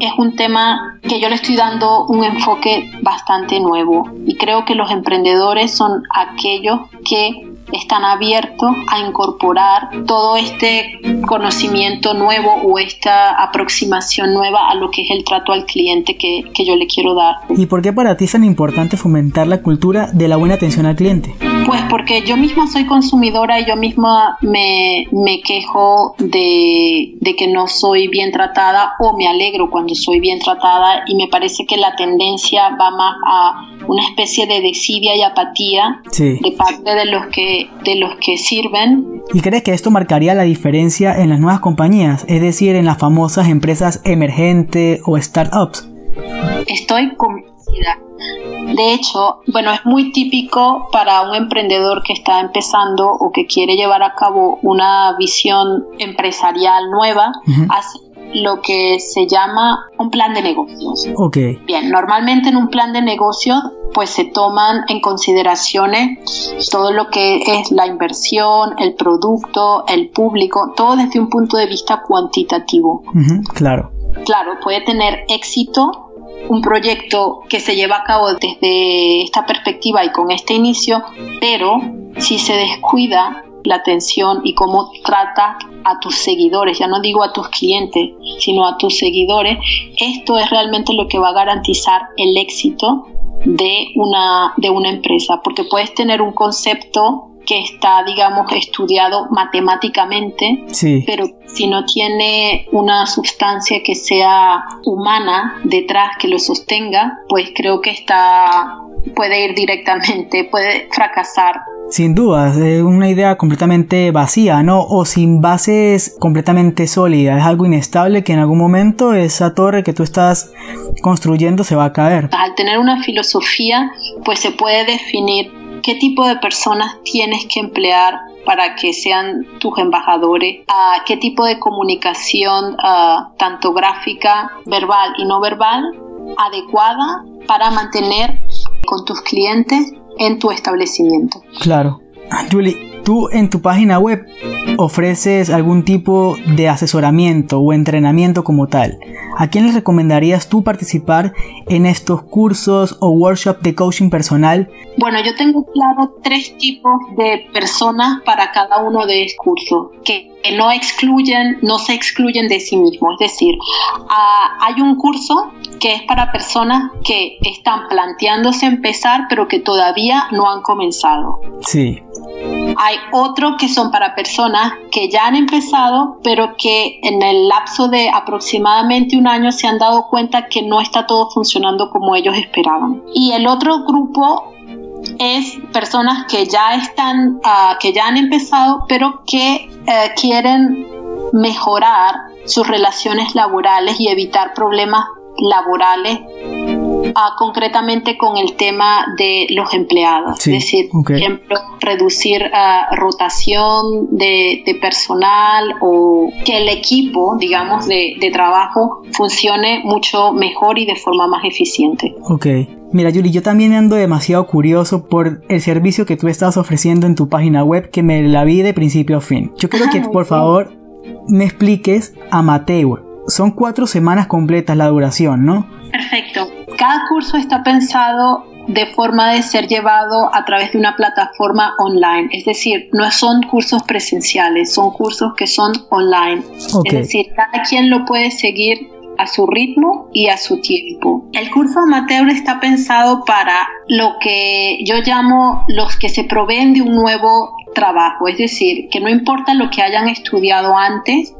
es 0.00 0.12
un 0.18 0.36
tema 0.36 0.98
que 1.02 1.20
yo 1.20 1.28
le 1.28 1.36
estoy 1.36 1.56
dando 1.56 2.06
un 2.06 2.24
enfoque 2.24 2.90
bastante 3.02 3.60
nuevo 3.60 4.10
y 4.26 4.36
creo 4.36 4.64
que 4.64 4.74
los 4.74 4.90
emprendedores 4.90 5.74
son 5.74 6.02
aquellos 6.14 6.80
que 7.08 7.47
están 7.72 8.04
abiertos 8.04 8.76
a 8.88 9.00
incorporar 9.00 10.04
todo 10.06 10.36
este 10.36 11.00
conocimiento 11.26 12.14
nuevo 12.14 12.54
o 12.64 12.78
esta 12.78 13.42
aproximación 13.42 14.34
nueva 14.34 14.70
a 14.70 14.74
lo 14.74 14.90
que 14.90 15.02
es 15.02 15.10
el 15.10 15.24
trato 15.24 15.52
al 15.52 15.64
cliente 15.64 16.16
que, 16.16 16.44
que 16.54 16.64
yo 16.64 16.76
le 16.76 16.86
quiero 16.86 17.14
dar. 17.14 17.36
¿Y 17.50 17.66
por 17.66 17.82
qué 17.82 17.92
para 17.92 18.16
ti 18.16 18.24
es 18.24 18.32
tan 18.32 18.44
importante 18.44 18.96
fomentar 18.96 19.46
la 19.46 19.62
cultura 19.62 20.08
de 20.12 20.28
la 20.28 20.36
buena 20.36 20.54
atención 20.54 20.86
al 20.86 20.96
cliente? 20.96 21.34
Pues 21.66 21.82
porque 21.90 22.22
yo 22.22 22.38
misma 22.38 22.66
soy 22.66 22.86
consumidora 22.86 23.60
y 23.60 23.66
yo 23.66 23.76
misma 23.76 24.38
me, 24.40 25.06
me 25.12 25.42
quejo 25.42 26.14
de, 26.18 27.14
de, 27.20 27.36
que 27.36 27.46
no 27.48 27.66
soy 27.66 28.08
bien 28.08 28.32
tratada 28.32 28.94
o 28.98 29.16
me 29.16 29.26
alegro 29.26 29.70
cuando 29.70 29.94
soy 29.94 30.18
bien 30.18 30.38
tratada 30.38 31.02
y 31.06 31.14
me 31.14 31.28
parece 31.28 31.66
que 31.66 31.76
la 31.76 31.94
tendencia 31.94 32.70
va 32.70 32.90
más 32.90 33.16
a 33.26 33.77
una 33.88 34.04
especie 34.04 34.46
de 34.46 34.60
desidia 34.60 35.16
y 35.16 35.22
apatía 35.22 36.00
de 36.16 36.54
parte 36.56 36.94
de 36.94 37.06
los 37.06 37.26
que 37.26 37.70
de 37.84 37.96
los 37.96 38.14
que 38.16 38.36
sirven. 38.36 39.22
¿Y 39.34 39.40
crees 39.40 39.62
que 39.62 39.72
esto 39.72 39.90
marcaría 39.90 40.34
la 40.34 40.44
diferencia 40.44 41.18
en 41.20 41.30
las 41.30 41.40
nuevas 41.40 41.60
compañías, 41.60 42.24
es 42.28 42.40
decir, 42.40 42.76
en 42.76 42.84
las 42.84 42.98
famosas 42.98 43.48
empresas 43.48 44.00
emergentes 44.04 45.00
o 45.04 45.18
startups? 45.18 45.88
Estoy 46.66 47.14
convencida. 47.16 47.98
De 48.74 48.92
hecho, 48.92 49.40
bueno, 49.52 49.72
es 49.72 49.84
muy 49.84 50.12
típico 50.12 50.88
para 50.92 51.22
un 51.22 51.34
emprendedor 51.34 52.02
que 52.02 52.12
está 52.12 52.40
empezando 52.40 53.08
o 53.08 53.30
que 53.32 53.46
quiere 53.46 53.76
llevar 53.76 54.02
a 54.02 54.14
cabo 54.14 54.58
una 54.62 55.16
visión 55.18 55.86
empresarial 55.98 56.90
nueva, 56.90 57.32
lo 58.34 58.60
que 58.60 58.98
se 59.00 59.26
llama 59.26 59.86
un 59.98 60.10
plan 60.10 60.34
de 60.34 60.42
negocios. 60.42 61.06
Ok. 61.16 61.36
Bien, 61.66 61.90
normalmente 61.90 62.50
en 62.50 62.56
un 62.56 62.68
plan 62.68 62.92
de 62.92 63.00
negocios 63.00 63.62
pues 63.92 64.10
se 64.10 64.24
toman 64.24 64.84
en 64.88 65.00
consideraciones 65.00 66.52
todo 66.70 66.92
lo 66.92 67.08
que 67.08 67.36
es 67.36 67.70
la 67.70 67.86
inversión, 67.86 68.74
el 68.78 68.94
producto, 68.94 69.84
el 69.88 70.08
público, 70.10 70.72
todo 70.76 70.96
desde 70.96 71.18
un 71.20 71.28
punto 71.28 71.56
de 71.56 71.66
vista 71.66 72.02
cuantitativo. 72.06 73.02
claro. 73.54 73.90
Claro, 74.24 74.52
puede 74.62 74.80
tener 74.80 75.24
éxito 75.28 76.08
un 76.48 76.62
proyecto 76.62 77.40
que 77.48 77.60
se 77.60 77.76
lleva 77.76 77.98
a 77.98 78.04
cabo 78.04 78.34
desde 78.34 79.22
esta 79.22 79.44
perspectiva 79.46 80.04
y 80.04 80.12
con 80.12 80.30
este 80.30 80.54
inicio, 80.54 81.02
pero 81.40 81.80
si 82.16 82.38
se 82.38 82.54
descuida 82.54 83.44
la 83.64 83.76
atención 83.76 84.40
y 84.44 84.54
cómo 84.54 84.90
trata 85.04 85.58
a 85.84 86.00
tus 86.00 86.16
seguidores, 86.16 86.78
ya 86.78 86.86
no 86.86 87.00
digo 87.00 87.22
a 87.22 87.32
tus 87.32 87.48
clientes, 87.48 88.10
sino 88.38 88.66
a 88.66 88.78
tus 88.78 88.96
seguidores, 88.96 89.58
esto 89.96 90.38
es 90.38 90.48
realmente 90.50 90.94
lo 90.94 91.06
que 91.06 91.18
va 91.18 91.28
a 91.28 91.34
garantizar 91.34 92.02
el 92.16 92.36
éxito 92.36 93.06
de 93.44 93.88
una, 93.94 94.54
de 94.56 94.70
una 94.70 94.90
empresa, 94.90 95.40
porque 95.42 95.64
puedes 95.64 95.94
tener 95.94 96.22
un 96.22 96.32
concepto 96.32 97.28
que 97.48 97.60
está, 97.60 98.04
digamos, 98.04 98.52
estudiado 98.52 99.26
matemáticamente, 99.30 100.64
pero 101.06 101.30
si 101.46 101.66
no 101.66 101.86
tiene 101.86 102.66
una 102.72 103.06
sustancia 103.06 103.82
que 103.82 103.94
sea 103.94 104.62
humana 104.84 105.58
detrás 105.64 106.18
que 106.18 106.28
lo 106.28 106.38
sostenga, 106.38 107.20
pues 107.26 107.50
creo 107.54 107.80
que 107.80 107.90
está 107.90 108.82
puede 109.14 109.44
ir 109.44 109.54
directamente, 109.54 110.44
puede 110.50 110.88
fracasar 110.92 111.56
sin 111.90 112.14
duda, 112.14 112.48
es 112.48 112.82
una 112.82 113.08
idea 113.08 113.38
completamente 113.38 114.10
vacía, 114.10 114.62
¿no? 114.62 114.82
O 114.82 115.06
sin 115.06 115.40
bases 115.40 116.14
completamente 116.20 116.86
sólidas. 116.86 117.38
Es 117.40 117.46
algo 117.46 117.64
inestable 117.64 118.22
que 118.22 118.34
en 118.34 118.40
algún 118.40 118.58
momento 118.58 119.14
esa 119.14 119.54
torre 119.54 119.82
que 119.82 119.94
tú 119.94 120.02
estás 120.02 120.52
construyendo 121.00 121.64
se 121.64 121.76
va 121.76 121.86
a 121.86 121.92
caer. 121.94 122.28
Al 122.32 122.54
tener 122.54 122.78
una 122.78 123.02
filosofía, 123.02 123.90
pues 124.22 124.38
se 124.38 124.50
puede 124.50 124.84
definir 124.84 125.50
qué 125.82 125.94
tipo 125.94 126.28
de 126.28 126.36
personas 126.36 126.98
tienes 127.04 127.46
que 127.46 127.60
emplear 127.60 128.20
para 128.44 128.74
que 128.74 128.92
sean 128.92 129.46
tus 129.58 129.78
embajadores, 129.78 130.64
a 130.68 131.04
qué 131.06 131.16
tipo 131.16 131.46
de 131.46 131.58
comunicación, 131.58 132.76
tanto 133.38 133.72
gráfica, 133.72 134.52
verbal 134.66 135.14
y 135.16 135.24
no 135.24 135.40
verbal, 135.40 135.84
adecuada 136.36 137.24
para 137.46 137.70
mantener 137.70 138.38
con 138.88 139.04
tus 139.04 139.20
clientes 139.20 139.92
en 140.18 140.38
tu 140.38 140.50
establecimiento. 140.50 141.42
Claro. 141.60 142.00
Julie, 142.50 143.02
tú 143.04 143.28
en 143.30 143.50
tu 143.50 143.60
página 143.60 143.98
web 143.98 144.26
ofreces 144.78 145.50
algún 145.50 145.84
tipo 145.84 146.36
de 146.56 146.68
asesoramiento 146.68 147.60
o 147.60 147.72
entrenamiento 147.72 148.44
como 148.44 148.66
tal. 148.66 148.98
¿A 149.36 149.48
quién 149.48 149.66
les 149.66 149.74
recomendarías 149.74 150.48
tú 150.48 150.64
participar 150.64 151.32
en 151.68 151.86
estos 151.86 152.22
cursos 152.22 152.96
o 153.00 153.10
workshops 153.10 153.62
de 153.62 153.74
coaching 153.74 154.10
personal? 154.10 154.70
Bueno, 154.96 155.18
yo 155.24 155.34
tengo 155.36 155.64
claro 155.64 156.16
tres 156.22 156.56
tipos 156.58 156.98
de 157.16 157.46
personas 157.52 158.22
para 158.24 158.50
cada 158.52 158.78
uno 158.82 159.06
de 159.06 159.24
estos 159.24 159.44
cursos, 159.44 159.88
que 160.04 160.28
no 160.56 160.70
excluyen, 160.72 161.58
no 161.62 161.78
se 161.78 161.94
excluyen 161.94 162.48
de 162.48 162.60
sí 162.60 162.76
mismos. 162.76 163.14
Es 163.20 163.30
decir, 163.32 163.54
ah, 164.08 164.58
hay 164.60 164.80
un 164.80 164.96
curso 164.96 165.52
que 165.78 165.94
es 165.94 166.02
para 166.02 166.32
personas 166.32 166.92
que 167.04 167.38
están 167.42 167.88
planteándose 167.88 168.66
empezar 168.66 169.26
pero 169.28 169.48
que 169.48 169.60
todavía 169.60 170.28
no 170.32 170.50
han 170.50 170.62
comenzado. 170.62 171.40
Sí. 171.62 172.02
Hay 172.76 172.96
otros 173.12 173.54
que 173.58 173.68
son 173.68 173.90
para 173.90 174.14
personas 174.14 174.72
que 174.92 175.10
ya 175.10 175.26
han 175.26 175.34
empezado, 175.34 176.18
pero 176.22 176.54
que 176.56 177.00
en 177.02 177.22
el 177.22 177.48
lapso 177.48 177.88
de 177.88 178.10
aproximadamente 178.10 179.16
un 179.16 179.26
año 179.26 179.50
se 179.50 179.66
han 179.66 179.78
dado 179.78 180.06
cuenta 180.08 180.46
que 180.48 180.62
no 180.62 180.80
está 180.80 181.06
todo 181.06 181.30
funcionando 181.30 181.90
como 181.90 182.14
ellos 182.14 182.36
esperaban. 182.36 183.02
Y 183.14 183.32
el 183.32 183.46
otro 183.46 183.84
grupo 183.84 184.52
es 185.18 185.58
personas 185.72 186.26
que 186.26 186.46
ya 186.46 186.74
están, 186.74 187.40
ah, 187.44 187.76
que 187.80 187.92
ya 187.92 188.06
han 188.06 188.16
empezado, 188.16 188.84
pero 188.88 189.22
que 189.26 189.68
eh, 189.86 190.12
quieren 190.20 190.86
mejorar 191.32 192.14
sus 192.46 192.66
relaciones 192.66 193.34
laborales 193.34 193.98
y 194.00 194.08
evitar 194.08 194.54
problemas 194.54 195.04
laborales 195.38 196.20
Ah, 197.14 197.34
concretamente 197.36 198.16
con 198.16 198.36
el 198.36 198.54
tema 198.54 199.06
de 199.16 199.46
los 199.50 199.72
empleados, 199.74 200.38
es 200.46 200.52
decir, 200.52 200.88
por 200.90 201.12
ejemplo, 201.12 201.56
reducir 201.80 202.42
uh, 202.42 202.94
rotación 202.96 204.16
de, 204.16 204.62
personal 204.80 205.74
o 205.80 206.30
que 206.44 206.58
el 206.58 206.68
equipo, 206.68 207.36
digamos, 207.38 207.86
de, 207.86 208.14
de, 208.20 208.30
trabajo 208.30 209.02
funcione 209.12 209.82
mucho 209.84 210.32
mejor 210.32 210.78
y 210.78 210.86
de 210.86 210.96
forma 210.96 211.26
más 211.26 211.44
eficiente. 211.44 212.14
Ok. 212.22 212.46
Mira, 212.92 213.10
Yuri, 213.10 213.30
yo 213.30 213.42
también 213.42 213.74
ando 213.74 213.96
demasiado 213.96 214.46
curioso 214.46 215.08
por 215.08 215.42
el 215.48 215.60
servicio 215.60 216.06
que 216.06 216.16
tú 216.16 216.28
estás 216.28 216.56
ofreciendo 216.56 217.06
en 217.06 217.14
tu 217.14 217.28
página 217.28 217.64
web 217.64 217.90
que 217.90 218.02
me 218.02 218.22
la 218.22 218.44
vi 218.44 218.62
de 218.62 218.72
principio 218.72 219.18
a 219.18 219.20
fin. 219.20 219.52
Yo 219.58 219.68
quiero 219.68 219.90
que, 219.90 220.00
por 220.00 220.24
favor, 220.24 220.72
me 221.26 221.44
expliques 221.44 222.14
amateur. 222.30 223.07
Son 223.28 223.50
cuatro 223.50 223.86
semanas 223.86 224.26
completas 224.26 224.76
la 224.76 224.88
duración, 224.88 225.44
¿no? 225.44 225.68
Perfecto. 225.92 226.48
Cada 226.78 227.06
curso 227.08 227.36
está 227.36 227.62
pensado 227.62 228.44
de 228.68 228.86
forma 228.86 229.32
de 229.32 229.42
ser 229.42 229.66
llevado 229.66 230.34
a 230.34 230.44
través 230.44 230.72
de 230.72 230.78
una 230.78 230.96
plataforma 230.96 231.74
online. 231.78 232.28
Es 232.32 232.46
decir, 232.46 232.88
no 232.92 233.10
son 233.10 233.42
cursos 233.42 233.82
presenciales, 233.82 234.72
son 234.72 234.92
cursos 234.92 235.32
que 235.36 235.46
son 235.46 235.72
online. 235.90 236.42
Es 236.84 236.92
decir, 236.92 237.26
cada 237.36 237.62
quien 237.64 237.90
lo 237.90 238.04
puede 238.06 238.30
seguir 238.30 238.90
a 239.18 239.26
su 239.26 239.46
ritmo 239.46 240.08
y 240.12 240.28
a 240.28 240.36
su 240.36 240.60
tiempo. 240.60 241.28
El 241.32 241.50
curso 241.50 241.80
amateur 241.80 242.28
está 242.30 242.60
pensado 242.60 243.24
para 243.24 243.68
lo 243.88 244.14
que 244.20 244.78
yo 244.84 244.96
llamo 245.04 245.64
los 245.68 245.96
que 245.96 246.08
se 246.08 246.24
proveen 246.24 246.72
de 246.72 246.82
un 246.82 246.94
nuevo 246.94 247.50
trabajo, 247.78 248.26
es 248.26 248.38
decir, 248.38 248.88
que 248.90 248.98
no 248.98 249.08
importa 249.08 249.54
lo 249.54 249.70
que 249.70 249.82
hayan 249.82 250.08
estudiado 250.08 250.76
antes, 250.76 251.32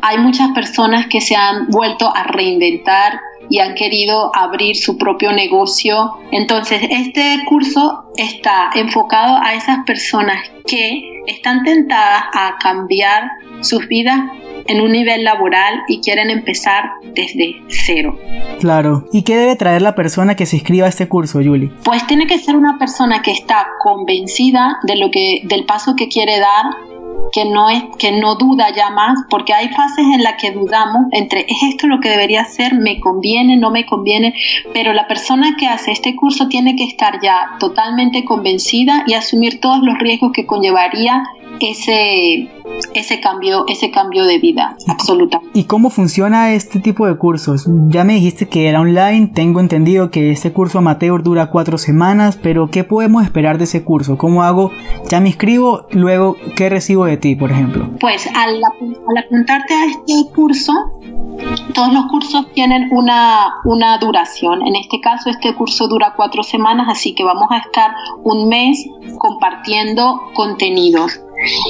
hay 0.00 0.18
muchas 0.18 0.52
personas 0.52 1.06
que 1.06 1.20
se 1.20 1.36
han 1.36 1.66
vuelto 1.68 2.10
a 2.14 2.22
reinventar 2.24 3.20
y 3.50 3.58
han 3.58 3.74
querido 3.74 4.30
abrir 4.34 4.74
su 4.76 4.96
propio 4.96 5.32
negocio. 5.32 6.16
Entonces, 6.32 6.80
este 6.90 7.42
curso 7.46 8.04
está 8.16 8.70
enfocado 8.74 9.36
a 9.42 9.54
esas 9.54 9.84
personas 9.84 10.40
que 10.66 11.22
están 11.26 11.62
tentadas 11.62 12.24
a 12.32 12.56
cambiar 12.58 13.30
sus 13.60 13.86
vidas 13.88 14.20
en 14.68 14.80
un 14.80 14.92
nivel 14.92 15.24
laboral 15.24 15.82
y 15.88 16.00
quieren 16.00 16.30
empezar 16.30 16.84
desde 17.14 17.62
cero. 17.68 18.18
Claro. 18.60 19.04
¿Y 19.12 19.22
qué 19.22 19.36
debe 19.36 19.56
traer 19.56 19.82
la 19.82 19.94
persona 19.94 20.34
que 20.34 20.46
se 20.46 20.56
inscriba 20.56 20.86
a 20.86 20.88
este 20.88 21.08
curso, 21.08 21.40
Julie? 21.42 21.70
Pues 21.84 22.06
tiene 22.06 22.26
que 22.26 22.38
ser 22.38 22.56
una 22.56 22.78
persona 22.78 23.22
que 23.22 23.30
está 23.30 23.66
convencida 23.82 24.78
de 24.84 24.96
lo 24.96 25.10
que 25.10 25.42
del 25.44 25.64
paso 25.64 25.94
que 25.96 26.08
quiere 26.08 26.38
dar 26.38 26.66
que 27.32 27.44
no 27.44 27.68
es 27.68 27.82
que 27.98 28.12
no 28.12 28.36
duda 28.36 28.68
ya 28.74 28.90
más 28.90 29.18
porque 29.28 29.52
hay 29.52 29.68
fases 29.68 30.06
en 30.14 30.22
las 30.22 30.40
que 30.40 30.52
dudamos 30.52 31.06
entre 31.10 31.40
es 31.40 31.62
esto 31.68 31.86
lo 31.86 32.00
que 32.00 32.08
debería 32.08 32.42
hacer 32.42 32.74
me 32.74 33.00
conviene 33.00 33.56
no 33.56 33.70
me 33.70 33.84
conviene 33.84 34.34
pero 34.72 34.92
la 34.92 35.08
persona 35.08 35.56
que 35.58 35.66
hace 35.66 35.90
este 35.90 36.14
curso 36.14 36.48
tiene 36.48 36.76
que 36.76 36.84
estar 36.84 37.20
ya 37.20 37.56
totalmente 37.58 38.24
convencida 38.24 39.04
y 39.06 39.14
asumir 39.14 39.60
todos 39.60 39.80
los 39.82 39.98
riesgos 39.98 40.32
que 40.32 40.46
conllevaría 40.46 41.24
ese, 41.60 42.48
ese, 42.94 43.20
cambio, 43.20 43.64
ese 43.68 43.90
cambio 43.90 44.24
de 44.24 44.38
vida, 44.38 44.76
absoluta. 44.88 45.40
¿Y 45.54 45.64
cómo 45.64 45.90
funciona 45.90 46.52
este 46.52 46.80
tipo 46.80 47.06
de 47.06 47.16
cursos? 47.16 47.66
Ya 47.88 48.04
me 48.04 48.14
dijiste 48.14 48.48
que 48.48 48.68
era 48.68 48.80
online, 48.80 49.28
tengo 49.28 49.60
entendido 49.60 50.10
que 50.10 50.30
este 50.30 50.52
curso 50.52 50.78
amateur 50.78 51.22
dura 51.22 51.50
cuatro 51.50 51.78
semanas, 51.78 52.38
pero 52.42 52.70
¿qué 52.70 52.84
podemos 52.84 53.24
esperar 53.24 53.58
de 53.58 53.64
ese 53.64 53.84
curso? 53.84 54.18
¿Cómo 54.18 54.42
hago? 54.42 54.70
Ya 55.08 55.20
me 55.20 55.28
inscribo, 55.28 55.86
luego, 55.90 56.36
¿qué 56.56 56.68
recibo 56.68 57.04
de 57.04 57.16
ti, 57.16 57.36
por 57.36 57.50
ejemplo? 57.50 57.88
Pues 58.00 58.26
al, 58.34 58.56
al 58.56 59.16
apuntarte 59.24 59.74
a 59.74 59.84
este 59.86 60.34
curso, 60.34 60.72
todos 61.74 61.92
los 61.92 62.06
cursos 62.06 62.46
tienen 62.52 62.88
una, 62.90 63.54
una 63.64 63.98
duración. 63.98 64.66
En 64.66 64.76
este 64.76 65.00
caso, 65.00 65.30
este 65.30 65.54
curso 65.54 65.88
dura 65.88 66.14
cuatro 66.16 66.42
semanas, 66.42 66.86
así 66.88 67.14
que 67.14 67.24
vamos 67.24 67.48
a 67.50 67.58
estar 67.58 67.92
un 68.24 68.48
mes 68.48 68.86
compartiendo 69.18 70.20
contenidos. 70.34 71.20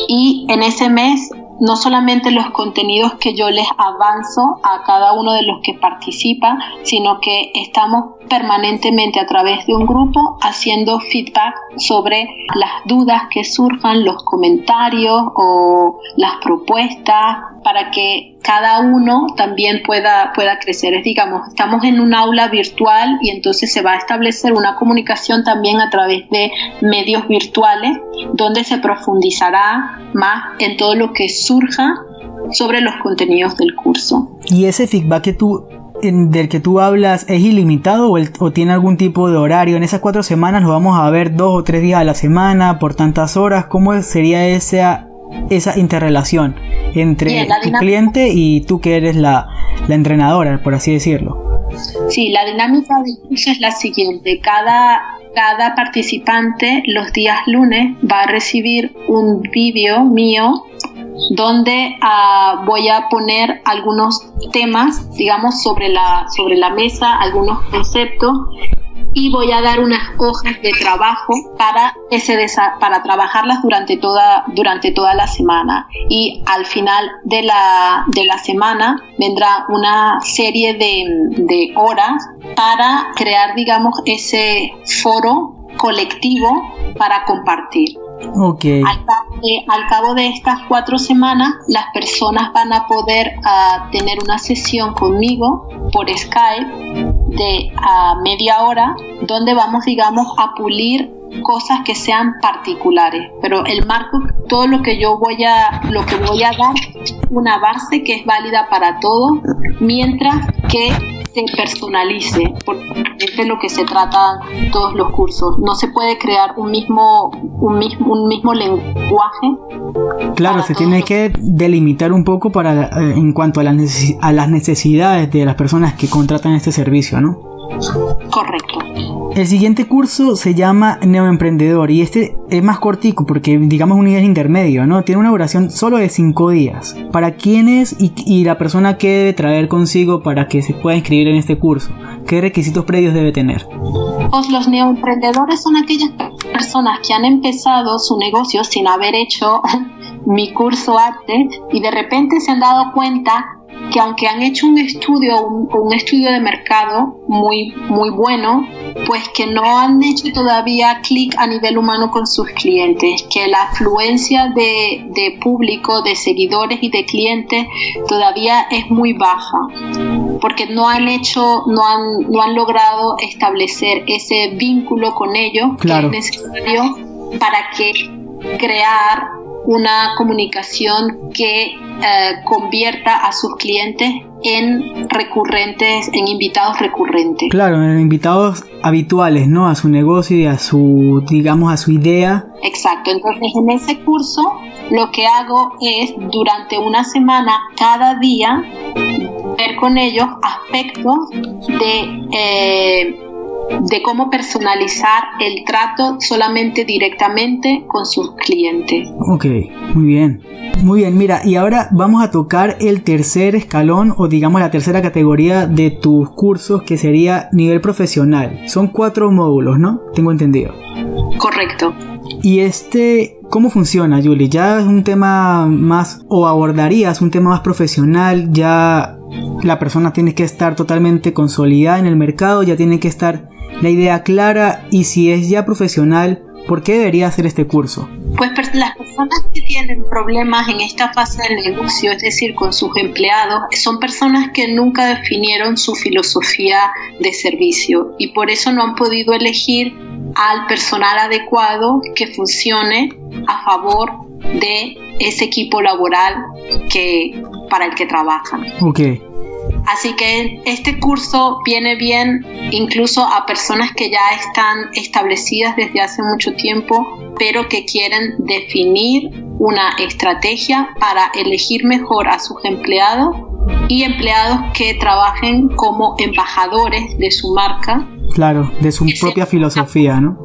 Y 0.08 0.46
en 0.48 0.62
ese 0.62 0.88
mes 0.88 1.30
no 1.60 1.76
solamente 1.76 2.30
los 2.30 2.50
contenidos 2.50 3.14
que 3.14 3.34
yo 3.34 3.50
les 3.50 3.66
avanzo 3.78 4.58
a 4.62 4.82
cada 4.84 5.12
uno 5.12 5.32
de 5.32 5.42
los 5.42 5.60
que 5.62 5.74
participa, 5.74 6.58
sino 6.82 7.20
que 7.20 7.50
estamos 7.54 8.16
permanentemente 8.28 9.20
a 9.20 9.26
través 9.26 9.66
de 9.66 9.74
un 9.74 9.86
grupo 9.86 10.38
haciendo 10.42 11.00
feedback 11.00 11.54
sobre 11.78 12.28
las 12.54 12.70
dudas 12.84 13.22
que 13.30 13.44
surjan, 13.44 14.04
los 14.04 14.22
comentarios 14.24 15.22
o 15.36 16.00
las 16.16 16.36
propuestas 16.42 17.38
para 17.62 17.90
que 17.90 18.35
cada 18.46 18.78
uno 18.78 19.26
también 19.36 19.82
pueda, 19.84 20.32
pueda 20.32 20.60
crecer. 20.60 20.94
Es, 20.94 21.02
digamos, 21.02 21.48
estamos 21.48 21.82
en 21.82 21.98
un 21.98 22.14
aula 22.14 22.46
virtual 22.46 23.18
y 23.20 23.30
entonces 23.30 23.72
se 23.72 23.82
va 23.82 23.94
a 23.94 23.96
establecer 23.96 24.52
una 24.52 24.76
comunicación 24.76 25.42
también 25.42 25.80
a 25.80 25.90
través 25.90 26.30
de 26.30 26.52
medios 26.80 27.26
virtuales 27.26 27.98
donde 28.34 28.62
se 28.62 28.78
profundizará 28.78 29.98
más 30.14 30.44
en 30.60 30.76
todo 30.76 30.94
lo 30.94 31.12
que 31.12 31.28
surja 31.28 31.96
sobre 32.52 32.80
los 32.80 32.94
contenidos 33.02 33.56
del 33.56 33.74
curso. 33.74 34.38
Y 34.44 34.66
ese 34.66 34.86
feedback 34.86 35.24
que 35.24 35.32
tú 35.32 35.66
del 36.02 36.48
que 36.48 36.60
tú 36.60 36.80
hablas 36.80 37.24
es 37.28 37.40
ilimitado 37.40 38.12
o, 38.12 38.52
tiene 38.52 38.72
algún 38.72 38.96
tipo 38.96 39.30
de 39.30 39.36
horario? 39.36 39.76
En 39.76 39.82
esas 39.82 40.00
cuatro 40.00 40.22
semanas 40.22 40.62
lo 40.62 40.68
vamos 40.68 40.98
a 40.98 41.08
ver 41.10 41.34
dos 41.34 41.54
o 41.54 41.64
tres 41.64 41.82
días 41.82 42.00
a 42.00 42.04
la 42.04 42.14
semana 42.14 42.78
por 42.78 42.94
tantas 42.94 43.36
horas. 43.36 43.66
¿Cómo 43.66 44.00
sería 44.02 44.46
esa, 44.46 45.05
esa 45.50 45.78
interrelación 45.78 46.56
entre 46.94 47.46
tu 47.62 47.72
cliente 47.72 48.30
y 48.32 48.62
tú 48.62 48.80
que 48.80 48.96
eres 48.96 49.16
la, 49.16 49.48
la 49.88 49.94
entrenadora, 49.94 50.62
por 50.62 50.74
así 50.74 50.92
decirlo? 50.92 51.46
Sí, 52.08 52.30
la 52.30 52.44
dinámica 52.44 52.94
del 53.02 53.18
curso 53.28 53.50
es 53.50 53.60
la 53.60 53.70
siguiente. 53.70 54.40
Cada, 54.40 55.02
cada 55.34 55.74
participante 55.74 56.82
los 56.86 57.12
días 57.12 57.40
lunes 57.46 57.96
va 58.10 58.22
a 58.22 58.26
recibir 58.26 58.94
un 59.08 59.42
vídeo 59.42 60.04
mío 60.04 60.64
donde 61.30 61.96
uh, 62.02 62.64
voy 62.64 62.88
a 62.88 63.08
poner 63.08 63.60
algunos 63.64 64.32
temas, 64.52 65.16
digamos, 65.16 65.62
sobre 65.62 65.88
la, 65.88 66.26
sobre 66.34 66.56
la 66.56 66.70
mesa, 66.70 67.16
algunos 67.16 67.60
conceptos 67.66 68.32
y 69.16 69.30
voy 69.30 69.50
a 69.50 69.62
dar 69.62 69.80
unas 69.80 70.10
hojas 70.18 70.60
de 70.60 70.72
trabajo 70.78 71.32
para, 71.56 71.94
para 72.78 73.02
trabajarlas 73.02 73.62
durante 73.62 73.96
toda, 73.96 74.44
durante 74.48 74.92
toda 74.92 75.14
la 75.14 75.26
semana. 75.26 75.88
Y 76.10 76.42
al 76.44 76.66
final 76.66 77.10
de 77.24 77.42
la, 77.42 78.04
de 78.08 78.26
la 78.26 78.36
semana 78.36 79.02
vendrá 79.18 79.64
una 79.70 80.20
serie 80.20 80.74
de, 80.74 81.06
de 81.30 81.72
horas 81.76 82.28
para 82.56 83.06
crear, 83.16 83.54
digamos, 83.56 84.02
ese 84.04 84.70
foro 85.02 85.56
colectivo 85.78 86.74
para 86.98 87.24
compartir. 87.24 87.96
Okay. 88.34 88.82
Al, 88.82 89.88
cabo 89.88 90.14
de 90.14 90.28
estas 90.28 90.60
cuatro 90.68 90.98
semanas, 90.98 91.54
las 91.68 91.84
personas 91.94 92.52
van 92.52 92.72
a 92.72 92.86
poder 92.86 93.32
ah, 93.44 93.88
tener 93.92 94.18
una 94.22 94.38
sesión 94.38 94.92
conmigo 94.92 95.68
por 95.92 96.06
Skype 96.10 97.05
a 97.76 98.16
media 98.22 98.62
hora, 98.62 98.94
donde 99.22 99.54
vamos, 99.54 99.84
digamos, 99.84 100.26
a 100.38 100.54
pulir 100.54 101.10
cosas 101.42 101.80
que 101.84 101.94
sean 101.94 102.34
particulares. 102.40 103.30
Pero 103.42 103.64
el 103.66 103.86
marco, 103.86 104.18
todo 104.48 104.66
lo 104.66 104.82
que 104.82 104.98
yo 104.98 105.18
voy 105.18 105.44
a, 105.44 105.82
lo 105.90 106.04
que 106.06 106.16
voy 106.16 106.42
a 106.42 106.50
dar, 106.52 106.74
una 107.30 107.58
base 107.58 108.02
que 108.02 108.14
es 108.14 108.24
válida 108.24 108.68
para 108.70 109.00
todos, 109.00 109.38
mientras 109.80 110.46
que 110.68 111.15
personalice, 111.56 112.54
porque 112.64 113.04
es 113.18 113.36
de 113.36 113.44
lo 113.44 113.58
que 113.58 113.68
se 113.68 113.84
trata 113.84 114.40
todos 114.72 114.94
los 114.94 115.10
cursos. 115.12 115.58
No 115.58 115.74
se 115.74 115.88
puede 115.88 116.18
crear 116.18 116.54
un 116.56 116.70
mismo, 116.70 117.30
un 117.60 117.78
mismo, 117.78 118.12
un 118.12 118.28
mismo 118.28 118.54
lenguaje. 118.54 119.46
Claro, 120.34 120.62
se 120.62 120.74
tiene 120.74 121.02
que 121.02 121.32
delimitar 121.38 122.12
un 122.12 122.24
poco 122.24 122.50
para 122.50 122.84
eh, 122.84 123.14
en 123.16 123.32
cuanto 123.32 123.60
a 123.60 123.64
las, 123.64 124.14
a 124.20 124.32
las 124.32 124.48
necesidades 124.48 125.30
de 125.30 125.44
las 125.44 125.54
personas 125.54 125.94
que 125.94 126.08
contratan 126.08 126.54
este 126.54 126.72
servicio, 126.72 127.20
¿no? 127.20 127.38
Correcto. 128.30 128.78
El 129.36 129.46
siguiente 129.46 129.86
curso 129.86 130.34
se 130.34 130.54
llama 130.54 130.98
Neoemprendedor 131.02 131.90
y 131.90 132.00
este 132.00 132.38
es 132.48 132.62
más 132.62 132.78
cortico 132.78 133.26
porque 133.26 133.58
digamos 133.58 133.98
un 133.98 134.06
nivel 134.06 134.24
intermedio, 134.24 134.86
¿no? 134.86 135.02
Tiene 135.02 135.20
una 135.20 135.28
duración 135.28 135.70
solo 135.70 135.98
de 135.98 136.08
5 136.08 136.48
días. 136.52 136.96
¿Para 137.12 137.34
quién 137.34 137.68
es 137.68 137.94
y, 138.00 138.44
la 138.44 138.56
persona 138.56 138.96
que 138.96 139.10
debe 139.10 139.32
traer 139.34 139.68
consigo 139.68 140.22
para 140.22 140.48
que 140.48 140.62
se 140.62 140.72
pueda 140.72 140.96
inscribir 140.96 141.28
en 141.28 141.36
este 141.36 141.58
curso? 141.58 141.90
¿Qué 142.26 142.40
requisitos 142.40 142.86
previos 142.86 143.12
debe 143.12 143.30
tener? 143.30 143.68
Pues 144.30 144.48
los 144.48 144.68
neoemprendedores 144.68 145.62
son 145.62 145.76
aquellas 145.76 146.12
personas 146.50 147.06
que 147.06 147.12
han 147.12 147.26
empezado 147.26 147.98
su 147.98 148.16
negocio 148.16 148.64
sin 148.64 148.88
haber 148.88 149.14
hecho 149.14 149.60
mi 150.24 150.54
curso 150.54 150.98
antes 150.98 151.60
y 151.74 151.82
de 151.82 151.90
repente 151.90 152.40
se 152.40 152.52
han 152.52 152.60
dado 152.60 152.90
cuenta 152.94 153.55
que 153.92 154.00
aunque 154.00 154.26
han 154.26 154.42
hecho 154.42 154.66
un 154.66 154.78
estudio, 154.78 155.46
un, 155.46 155.92
estudio 155.92 156.30
de 156.30 156.40
mercado 156.40 157.18
muy, 157.28 157.72
muy 157.88 158.10
bueno, 158.10 158.66
pues 159.06 159.28
que 159.30 159.46
no 159.46 159.78
han 159.78 160.02
hecho 160.02 160.32
todavía 160.32 161.00
clic 161.02 161.34
a 161.38 161.46
nivel 161.46 161.78
humano 161.78 162.10
con 162.10 162.26
sus 162.26 162.48
clientes, 162.50 163.24
que 163.32 163.46
la 163.48 163.64
afluencia 163.64 164.52
de, 164.54 165.06
de 165.10 165.38
público, 165.40 166.02
de 166.02 166.16
seguidores 166.16 166.78
y 166.82 166.90
de 166.90 167.04
clientes 167.04 167.66
todavía 168.08 168.66
es 168.70 168.90
muy 168.90 169.12
baja, 169.12 169.58
porque 170.40 170.66
no 170.66 170.88
han 170.88 171.08
hecho, 171.08 171.62
no 171.66 171.86
han, 171.86 172.30
no 172.30 172.42
han 172.42 172.54
logrado 172.54 173.16
establecer 173.18 174.04
ese 174.06 174.52
vínculo 174.54 175.14
con 175.14 175.36
ellos 175.36 175.70
que 175.80 175.88
es 175.88 176.10
necesario 176.10 176.96
para 177.38 177.70
que 177.76 177.92
crear 178.58 179.45
una 179.66 180.14
comunicación 180.16 181.30
que 181.34 181.64
eh, 181.64 181.76
convierta 182.44 183.16
a 183.16 183.32
sus 183.32 183.56
clientes 183.56 184.12
en 184.42 185.08
recurrentes, 185.08 186.08
en 186.12 186.28
invitados 186.28 186.78
recurrentes. 186.78 187.48
Claro, 187.50 187.82
en 187.82 187.98
invitados 187.98 188.64
habituales, 188.82 189.48
¿no? 189.48 189.68
A 189.68 189.74
su 189.74 189.88
negocio 189.88 190.36
y 190.36 190.46
a 190.46 190.58
su, 190.58 191.24
digamos, 191.28 191.72
a 191.72 191.76
su 191.76 191.90
idea. 191.90 192.46
Exacto, 192.62 193.10
entonces 193.10 193.52
en 193.56 193.70
ese 193.70 193.98
curso 194.00 194.42
lo 194.90 195.10
que 195.10 195.26
hago 195.26 195.72
es 195.80 196.14
durante 196.30 196.78
una 196.78 197.02
semana, 197.02 197.58
cada 197.76 198.20
día, 198.20 198.62
ver 198.94 199.76
con 199.80 199.98
ellos 199.98 200.26
aspectos 200.42 201.30
de... 201.30 202.26
Eh, 202.32 203.25
de 203.80 204.02
cómo 204.02 204.30
personalizar 204.30 205.24
el 205.40 205.64
trato 205.64 206.16
solamente 206.20 206.84
directamente 206.84 207.84
con 207.86 208.06
sus 208.06 208.32
clientes. 208.36 209.08
Ok, 209.28 209.46
muy 209.94 210.06
bien. 210.06 210.42
Muy 210.82 211.00
bien, 211.00 211.16
mira, 211.16 211.40
y 211.44 211.56
ahora 211.56 211.88
vamos 211.92 212.22
a 212.22 212.30
tocar 212.30 212.76
el 212.80 213.02
tercer 213.02 213.54
escalón 213.54 214.14
o 214.16 214.28
digamos 214.28 214.60
la 214.60 214.70
tercera 214.70 215.00
categoría 215.00 215.66
de 215.66 215.90
tus 215.90 216.30
cursos 216.30 216.82
que 216.82 216.98
sería 216.98 217.48
nivel 217.52 217.80
profesional. 217.80 218.60
Son 218.66 218.88
cuatro 218.88 219.30
módulos, 219.30 219.78
¿no? 219.78 220.00
Tengo 220.14 220.32
entendido. 220.32 220.74
Correcto. 221.38 221.94
Y 222.42 222.60
este, 222.60 223.38
¿cómo 223.48 223.70
funciona, 223.70 224.20
Julie? 224.22 224.48
¿Ya 224.48 224.80
es 224.80 224.86
un 224.86 225.02
tema 225.02 225.66
más 225.66 226.24
o 226.28 226.46
abordarías 226.46 227.20
un 227.22 227.30
tema 227.30 227.50
más 227.50 227.60
profesional? 227.60 228.52
¿Ya 228.52 229.15
la 229.62 229.78
persona 229.78 230.12
tiene 230.12 230.34
que 230.34 230.44
estar 230.44 230.76
totalmente 230.76 231.32
consolidada 231.32 231.98
en 231.98 232.06
el 232.06 232.16
mercado? 232.16 232.62
¿Ya 232.62 232.76
tiene 232.76 233.00
que 233.00 233.08
estar 233.08 233.48
la 233.80 233.88
idea 233.88 234.22
clara 234.22 234.86
y 234.90 235.04
si 235.04 235.30
es 235.30 235.48
ya 235.48 235.64
profesional, 235.64 236.42
¿por 236.66 236.82
qué 236.82 236.98
debería 236.98 237.26
hacer 237.26 237.46
este 237.46 237.66
curso? 237.66 238.08
Pues 238.36 238.50
las 238.74 238.96
personas 238.96 239.40
que 239.54 239.62
tienen 239.62 240.04
problemas 240.10 240.68
en 240.68 240.80
esta 240.80 241.12
fase 241.12 241.42
del 241.42 241.74
negocio, 241.74 242.12
es 242.12 242.22
decir, 242.22 242.54
con 242.54 242.72
sus 242.72 242.96
empleados, 242.96 243.62
son 243.72 243.98
personas 243.98 244.50
que 244.52 244.72
nunca 244.74 245.06
definieron 245.06 245.76
su 245.76 245.94
filosofía 245.94 246.90
de 247.20 247.32
servicio 247.32 248.14
y 248.18 248.28
por 248.28 248.50
eso 248.50 248.72
no 248.72 248.82
han 248.82 248.94
podido 248.94 249.32
elegir 249.32 249.94
al 250.34 250.66
personal 250.66 251.18
adecuado 251.18 252.00
que 252.14 252.26
funcione 252.28 253.16
a 253.46 253.64
favor 253.64 254.25
de 254.54 254.96
ese 255.18 255.44
equipo 255.44 255.80
laboral 255.80 256.34
que 256.90 257.42
para 257.70 257.86
el 257.86 257.94
que 257.94 258.06
trabajan. 258.06 258.64
Okay. 258.80 259.22
Así 259.86 260.14
que 260.14 260.60
este 260.64 260.98
curso 260.98 261.60
viene 261.64 261.96
bien 261.96 262.44
incluso 262.72 263.22
a 263.22 263.46
personas 263.46 263.92
que 263.94 264.10
ya 264.10 264.30
están 264.30 264.90
establecidas 264.94 265.76
desde 265.76 266.00
hace 266.00 266.22
mucho 266.22 266.54
tiempo, 266.54 267.34
pero 267.38 267.68
que 267.68 267.84
quieren 267.84 268.34
definir 268.38 269.30
una 269.58 269.90
estrategia 269.98 270.90
para 270.98 271.30
elegir 271.34 271.84
mejor 271.84 272.28
a 272.28 272.38
sus 272.38 272.64
empleados 272.64 273.36
y 273.88 274.02
empleados 274.02 274.72
que 274.74 274.94
trabajen 274.94 275.68
como 275.68 276.16
embajadores 276.18 277.16
de 277.18 277.30
su 277.30 277.52
marca. 277.54 278.06
Claro, 278.34 278.70
de 278.80 278.92
su 278.92 279.06
propia 279.20 279.46
filosofía, 279.46 280.20
¿no? 280.20 280.36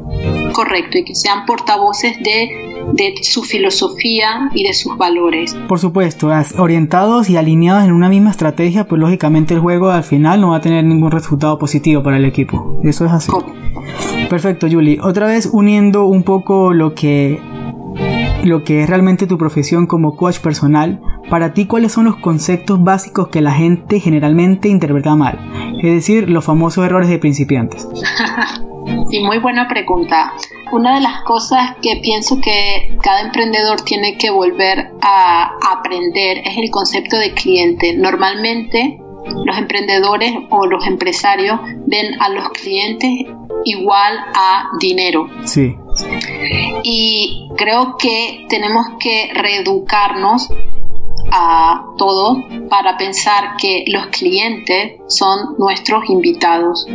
Correcto, 0.53 0.97
y 0.97 1.03
que 1.03 1.15
sean 1.15 1.45
portavoces 1.45 2.17
de 2.19 2.71
de 2.93 3.13
su 3.21 3.43
filosofía 3.43 4.49
y 4.53 4.63
de 4.63 4.73
sus 4.73 4.97
valores. 4.97 5.55
Por 5.67 5.79
supuesto, 5.79 6.29
orientados 6.57 7.29
y 7.29 7.37
alineados 7.37 7.83
en 7.83 7.91
una 7.91 8.09
misma 8.09 8.31
estrategia, 8.31 8.87
pues 8.87 8.99
lógicamente 8.99 9.53
el 9.53 9.59
juego 9.59 9.89
al 9.89 10.03
final 10.03 10.41
no 10.41 10.49
va 10.49 10.57
a 10.57 10.61
tener 10.61 10.83
ningún 10.83 11.11
resultado 11.11 11.57
positivo 11.57 12.03
para 12.03 12.17
el 12.17 12.25
equipo. 12.25 12.79
Eso 12.83 13.05
es 13.05 13.11
así. 13.11 13.31
Perfecto, 14.29 14.67
Julie. 14.69 14.99
Otra 15.01 15.27
vez 15.27 15.49
uniendo 15.51 16.05
un 16.05 16.23
poco 16.23 16.73
lo 16.73 16.93
que 16.93 17.39
lo 18.43 18.63
que 18.63 18.81
es 18.83 18.89
realmente 18.89 19.27
tu 19.27 19.37
profesión 19.37 19.87
como 19.87 20.15
coach 20.15 20.39
personal, 20.39 21.01
para 21.29 21.53
ti 21.53 21.65
cuáles 21.65 21.91
son 21.91 22.05
los 22.05 22.17
conceptos 22.17 22.83
básicos 22.83 23.29
que 23.29 23.41
la 23.41 23.51
gente 23.51 23.99
generalmente 23.99 24.67
interpreta 24.67 25.15
mal, 25.15 25.39
es 25.81 25.93
decir, 25.93 26.29
los 26.29 26.45
famosos 26.45 26.85
errores 26.85 27.09
de 27.09 27.19
principiantes. 27.19 27.87
y 29.11 29.23
muy 29.23 29.39
buena 29.39 29.67
pregunta. 29.67 30.33
Una 30.71 30.95
de 30.95 31.01
las 31.01 31.21
cosas 31.23 31.75
que 31.81 31.99
pienso 32.01 32.39
que 32.41 32.97
cada 33.03 33.21
emprendedor 33.21 33.81
tiene 33.81 34.17
que 34.17 34.29
volver 34.29 34.91
a 35.01 35.51
aprender 35.71 36.39
es 36.45 36.57
el 36.57 36.69
concepto 36.71 37.17
de 37.17 37.33
cliente. 37.33 37.95
Normalmente 37.97 38.99
los 39.45 39.57
emprendedores 39.57 40.33
o 40.49 40.65
los 40.65 40.85
empresarios 40.87 41.59
ven 41.85 42.19
a 42.21 42.29
los 42.29 42.49
clientes 42.49 43.09
igual 43.65 44.17
a 44.33 44.69
dinero. 44.79 45.29
Sí. 45.43 45.75
Y 46.83 47.49
creo 47.57 47.95
que 47.97 48.45
tenemos 48.49 48.85
que 48.99 49.31
reeducarnos 49.33 50.49
a 51.31 51.85
todos 51.97 52.39
para 52.69 52.97
pensar 52.97 53.55
que 53.57 53.85
los 53.87 54.07
clientes 54.07 54.99
son 55.07 55.55
nuestros 55.57 56.09
invitados 56.09 56.85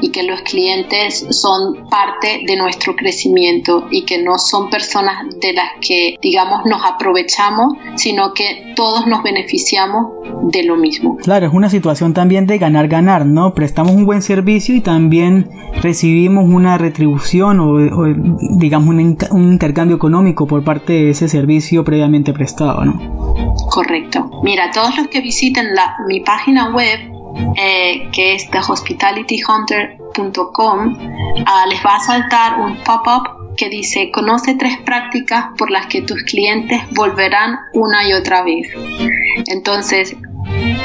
y 0.00 0.10
que 0.10 0.22
los 0.22 0.40
clientes 0.42 1.26
son 1.30 1.88
parte 1.88 2.42
de 2.46 2.56
nuestro 2.56 2.96
crecimiento 2.96 3.86
y 3.90 4.04
que 4.04 4.22
no 4.22 4.38
son 4.38 4.70
personas 4.70 5.24
de 5.40 5.52
las 5.52 5.70
que, 5.80 6.16
digamos, 6.20 6.60
nos 6.64 6.80
aprovechamos, 6.84 7.74
sino 7.96 8.32
que 8.34 8.72
todos 8.76 9.06
nos 9.06 9.22
beneficiamos 9.22 10.06
de 10.44 10.64
lo 10.64 10.76
mismo. 10.76 11.16
Claro, 11.16 11.46
es 11.46 11.52
una 11.52 11.68
situación 11.68 12.14
también 12.14 12.46
de 12.46 12.58
ganar-ganar, 12.58 13.26
¿no? 13.26 13.54
Prestamos 13.54 13.92
un 13.92 14.06
buen 14.06 14.22
servicio 14.22 14.74
y 14.74 14.80
también 14.80 15.50
recibimos 15.82 16.44
una 16.48 16.78
retribución 16.78 17.60
o, 17.60 17.76
digamos, 18.56 18.88
un, 18.88 19.18
un 19.30 19.52
intercambio 19.52 19.96
económico 19.96 20.46
por 20.46 20.64
parte 20.64 20.92
de 20.92 21.10
ese 21.10 21.28
servicio 21.28 21.84
previamente 21.84 22.32
prestado, 22.32 22.84
¿no? 22.84 23.20
Correcto. 23.70 24.30
Mira, 24.42 24.70
todos 24.72 24.96
los 24.96 25.08
que 25.08 25.20
visiten 25.20 25.74
la, 25.74 25.96
mi 26.08 26.20
página 26.20 26.74
web 26.74 27.19
eh, 27.56 28.08
que 28.12 28.34
es 28.34 28.50
thehospitalityhunter.com, 28.50 30.98
ah, 31.46 31.64
les 31.68 31.84
va 31.84 31.96
a 31.96 32.00
saltar 32.00 32.60
un 32.60 32.76
pop-up 32.78 33.40
que 33.56 33.68
dice 33.68 34.10
conoce 34.10 34.54
tres 34.54 34.78
prácticas 34.78 35.48
por 35.58 35.70
las 35.70 35.86
que 35.86 36.02
tus 36.02 36.22
clientes 36.24 36.82
volverán 36.92 37.58
una 37.74 38.08
y 38.08 38.12
otra 38.12 38.42
vez. 38.42 38.68
Entonces, 39.46 40.16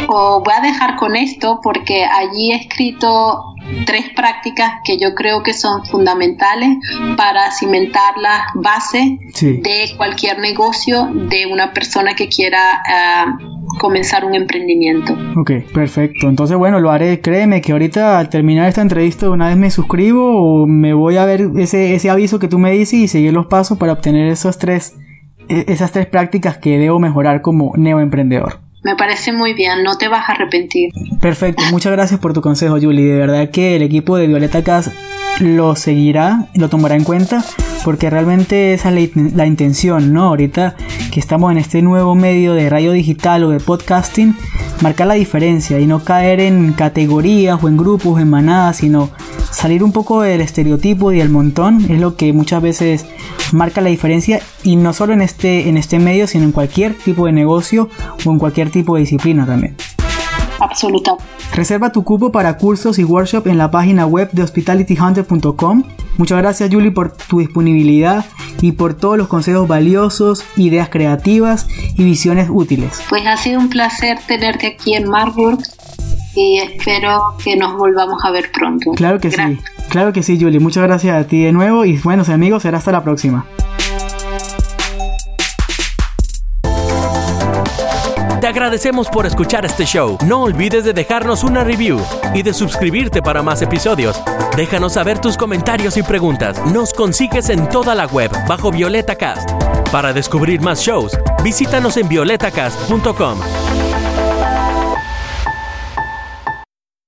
o 0.08 0.43
voy 0.43 0.53
a 0.53 0.62
dejar 0.62 0.97
con 0.97 1.15
esto 1.15 1.60
porque 1.63 2.05
allí 2.05 2.51
he 2.51 2.55
escrito 2.55 3.55
tres 3.86 4.10
prácticas 4.15 4.73
que 4.84 4.97
yo 4.97 5.15
creo 5.15 5.41
que 5.41 5.53
son 5.53 5.86
fundamentales 5.86 6.77
para 7.17 7.51
cimentar 7.51 8.17
las 8.17 8.41
bases 8.55 9.17
de 9.41 9.91
cualquier 9.97 10.39
negocio 10.39 11.10
de 11.13 11.47
una 11.47 11.73
persona 11.73 12.15
que 12.15 12.27
quiera 12.27 12.81
ah, 12.88 13.38
comenzar 13.77 14.25
un 14.25 14.35
emprendimiento. 14.35 15.17
Ok, 15.35 15.51
perfecto. 15.73 16.27
Entonces, 16.27 16.57
bueno, 16.57 16.79
lo 16.79 16.91
haré. 16.91 17.21
Créeme 17.21 17.61
que 17.61 17.71
ahorita 17.71 18.19
al 18.19 18.29
terminar 18.29 18.67
esta 18.67 18.81
entrevista 18.81 19.29
una 19.29 19.47
vez 19.47 19.57
me 19.57 19.71
suscribo 19.71 20.63
o 20.63 20.67
me 20.67 20.93
voy 20.93 21.17
a 21.17 21.25
ver 21.25 21.49
ese, 21.57 21.95
ese 21.95 22.09
aviso 22.09 22.39
que 22.39 22.47
tú 22.47 22.59
me 22.59 22.71
dices 22.71 22.99
y 22.99 23.07
seguir 23.07 23.33
los 23.33 23.47
pasos 23.47 23.77
para 23.77 23.93
obtener 23.93 24.27
esos 24.27 24.57
tres, 24.57 24.95
e, 25.49 25.65
esas 25.67 25.91
tres 25.91 26.07
prácticas 26.07 26.57
que 26.57 26.77
debo 26.77 26.99
mejorar 26.99 27.41
como 27.41 27.73
neoemprendedor. 27.75 28.59
Me 28.83 28.95
parece 28.95 29.31
muy 29.31 29.53
bien, 29.53 29.83
no 29.83 29.97
te 29.97 30.07
vas 30.07 30.29
a 30.29 30.33
arrepentir. 30.33 30.91
Perfecto, 31.19 31.63
muchas 31.71 31.91
gracias 31.91 32.19
por 32.19 32.33
tu 32.33 32.41
consejo, 32.41 32.77
Julie. 32.79 33.05
De 33.05 33.17
verdad 33.17 33.49
que 33.49 33.75
el 33.75 33.81
equipo 33.81 34.15
de 34.15 34.27
Violeta 34.27 34.63
Cas 34.63 34.91
lo 35.39 35.76
seguirá, 35.76 36.48
lo 36.54 36.69
tomará 36.69 36.95
en 36.95 37.04
cuenta, 37.04 37.43
porque 37.84 38.10
realmente 38.10 38.74
esa 38.74 38.89
es 38.89 39.15
la, 39.15 39.45
intención, 39.45 40.13
¿no? 40.13 40.24
Ahorita 40.26 40.76
que 41.12 41.19
estamos 41.19 41.52
en 41.52 41.58
este 41.58 41.82
nuevo 41.82 42.15
medio 42.15 42.54
de 42.54 42.69
radio 42.69 42.91
digital 42.91 43.43
o 43.43 43.50
de 43.50 43.60
podcasting, 43.60 44.36
marcar 44.82 45.08
la 45.08 45.13
diferencia 45.15 45.80
y 45.80 45.88
no 45.88 46.04
caer 46.04 46.39
en 46.39 46.74
categorías 46.74 47.63
o 47.63 47.67
en 47.67 47.78
grupos, 47.78 48.21
en 48.21 48.30
manadas, 48.30 48.78
sino 48.78 49.10
salir 49.52 49.84
un 49.84 49.91
poco 49.91 50.21
del 50.21 50.41
estereotipo 50.41 51.12
y 51.12 51.19
del 51.19 51.30
montón 51.30 51.86
es 51.89 52.00
lo 52.00 52.15
que 52.15 52.34
muchas 52.34 52.62
veces 52.62 53.06
marca 53.52 53.82
la 53.82 53.89
diferencia 53.89 54.41
y 54.63 54.76
no 54.76 54.93
solo 54.93 55.13
en 55.13 55.21
este, 55.21 55.69
en 55.69 55.78
este 55.78 56.00
medio, 56.00 56.28
sino 56.28 56.45
en 56.45 56.52
cualquier 56.52 56.95
tipo 56.95 57.26
de 57.26 57.32
negocio 57.32 57.89
o 58.26 58.32
en 58.32 58.39
cualquier 58.39 58.69
tipo 58.69 58.95
de 58.95 59.02
disciplina 59.02 59.45
también. 59.45 59.76
Absoluta. 60.75 61.15
Reserva 61.53 61.93
tu 61.93 62.03
cupo 62.03 62.33
para 62.33 62.57
cursos 62.57 62.99
y 62.99 63.05
workshops 63.05 63.47
en 63.47 63.57
la 63.57 63.71
página 63.71 64.05
web 64.05 64.29
de 64.33 64.43
hospitalityhunter.com. 64.43 65.83
Muchas 66.17 66.38
gracias 66.38 66.69
Julie 66.69 66.91
por 66.91 67.15
tu 67.15 67.39
disponibilidad 67.39 68.25
y 68.59 68.73
por 68.73 68.93
todos 68.93 69.17
los 69.17 69.29
consejos 69.29 69.69
valiosos, 69.69 70.43
ideas 70.57 70.89
creativas 70.89 71.69
y 71.95 72.03
visiones 72.03 72.49
útiles. 72.51 73.01
Pues 73.07 73.25
ha 73.25 73.38
sido 73.38 73.61
un 73.61 73.69
placer 73.69 74.19
tenerte 74.27 74.67
aquí 74.67 74.95
en 74.95 75.07
Marburg 75.07 75.59
y 76.35 76.57
espero 76.57 77.35
que 77.41 77.55
nos 77.55 77.77
volvamos 77.77 78.21
a 78.25 78.31
ver 78.31 78.51
pronto. 78.51 78.91
Claro 78.91 79.21
que 79.21 79.31
sí, 79.31 79.57
claro 79.88 80.11
que 80.11 80.23
sí 80.23 80.38
Julie. 80.38 80.59
Muchas 80.59 80.83
gracias 80.83 81.15
a 81.15 81.25
ti 81.25 81.41
de 81.41 81.53
nuevo 81.53 81.85
y 81.85 81.97
buenos 81.99 82.27
amigos, 82.27 82.63
será 82.63 82.79
hasta 82.79 82.91
la 82.91 83.01
próxima. 83.01 83.45
Te 88.45 88.49
agradecemos 88.49 89.08
por 89.08 89.25
escuchar 89.25 89.65
este 89.65 89.86
show. 89.86 90.19
No 90.23 90.43
olvides 90.43 90.84
de 90.84 90.93
dejarnos 90.93 91.43
una 91.43 91.63
review 91.63 91.99
y 92.36 92.43
de 92.43 92.53
suscribirte 92.53 93.23
para 93.23 93.41
más 93.41 93.63
episodios. 93.63 94.21
Déjanos 94.55 94.93
saber 94.93 95.17
tus 95.17 95.36
comentarios 95.36 95.97
y 95.97 96.03
preguntas. 96.03 96.63
Nos 96.71 96.93
consigues 96.93 97.49
en 97.49 97.67
toda 97.69 97.95
la 97.95 98.05
web 98.05 98.29
bajo 98.47 98.69
Violeta 98.69 99.15
Cast. 99.15 99.49
Para 99.91 100.13
descubrir 100.13 100.62
más 100.62 100.79
shows, 100.79 101.17
visítanos 101.43 101.97
en 101.97 102.08
violetacast.com. 102.08 103.39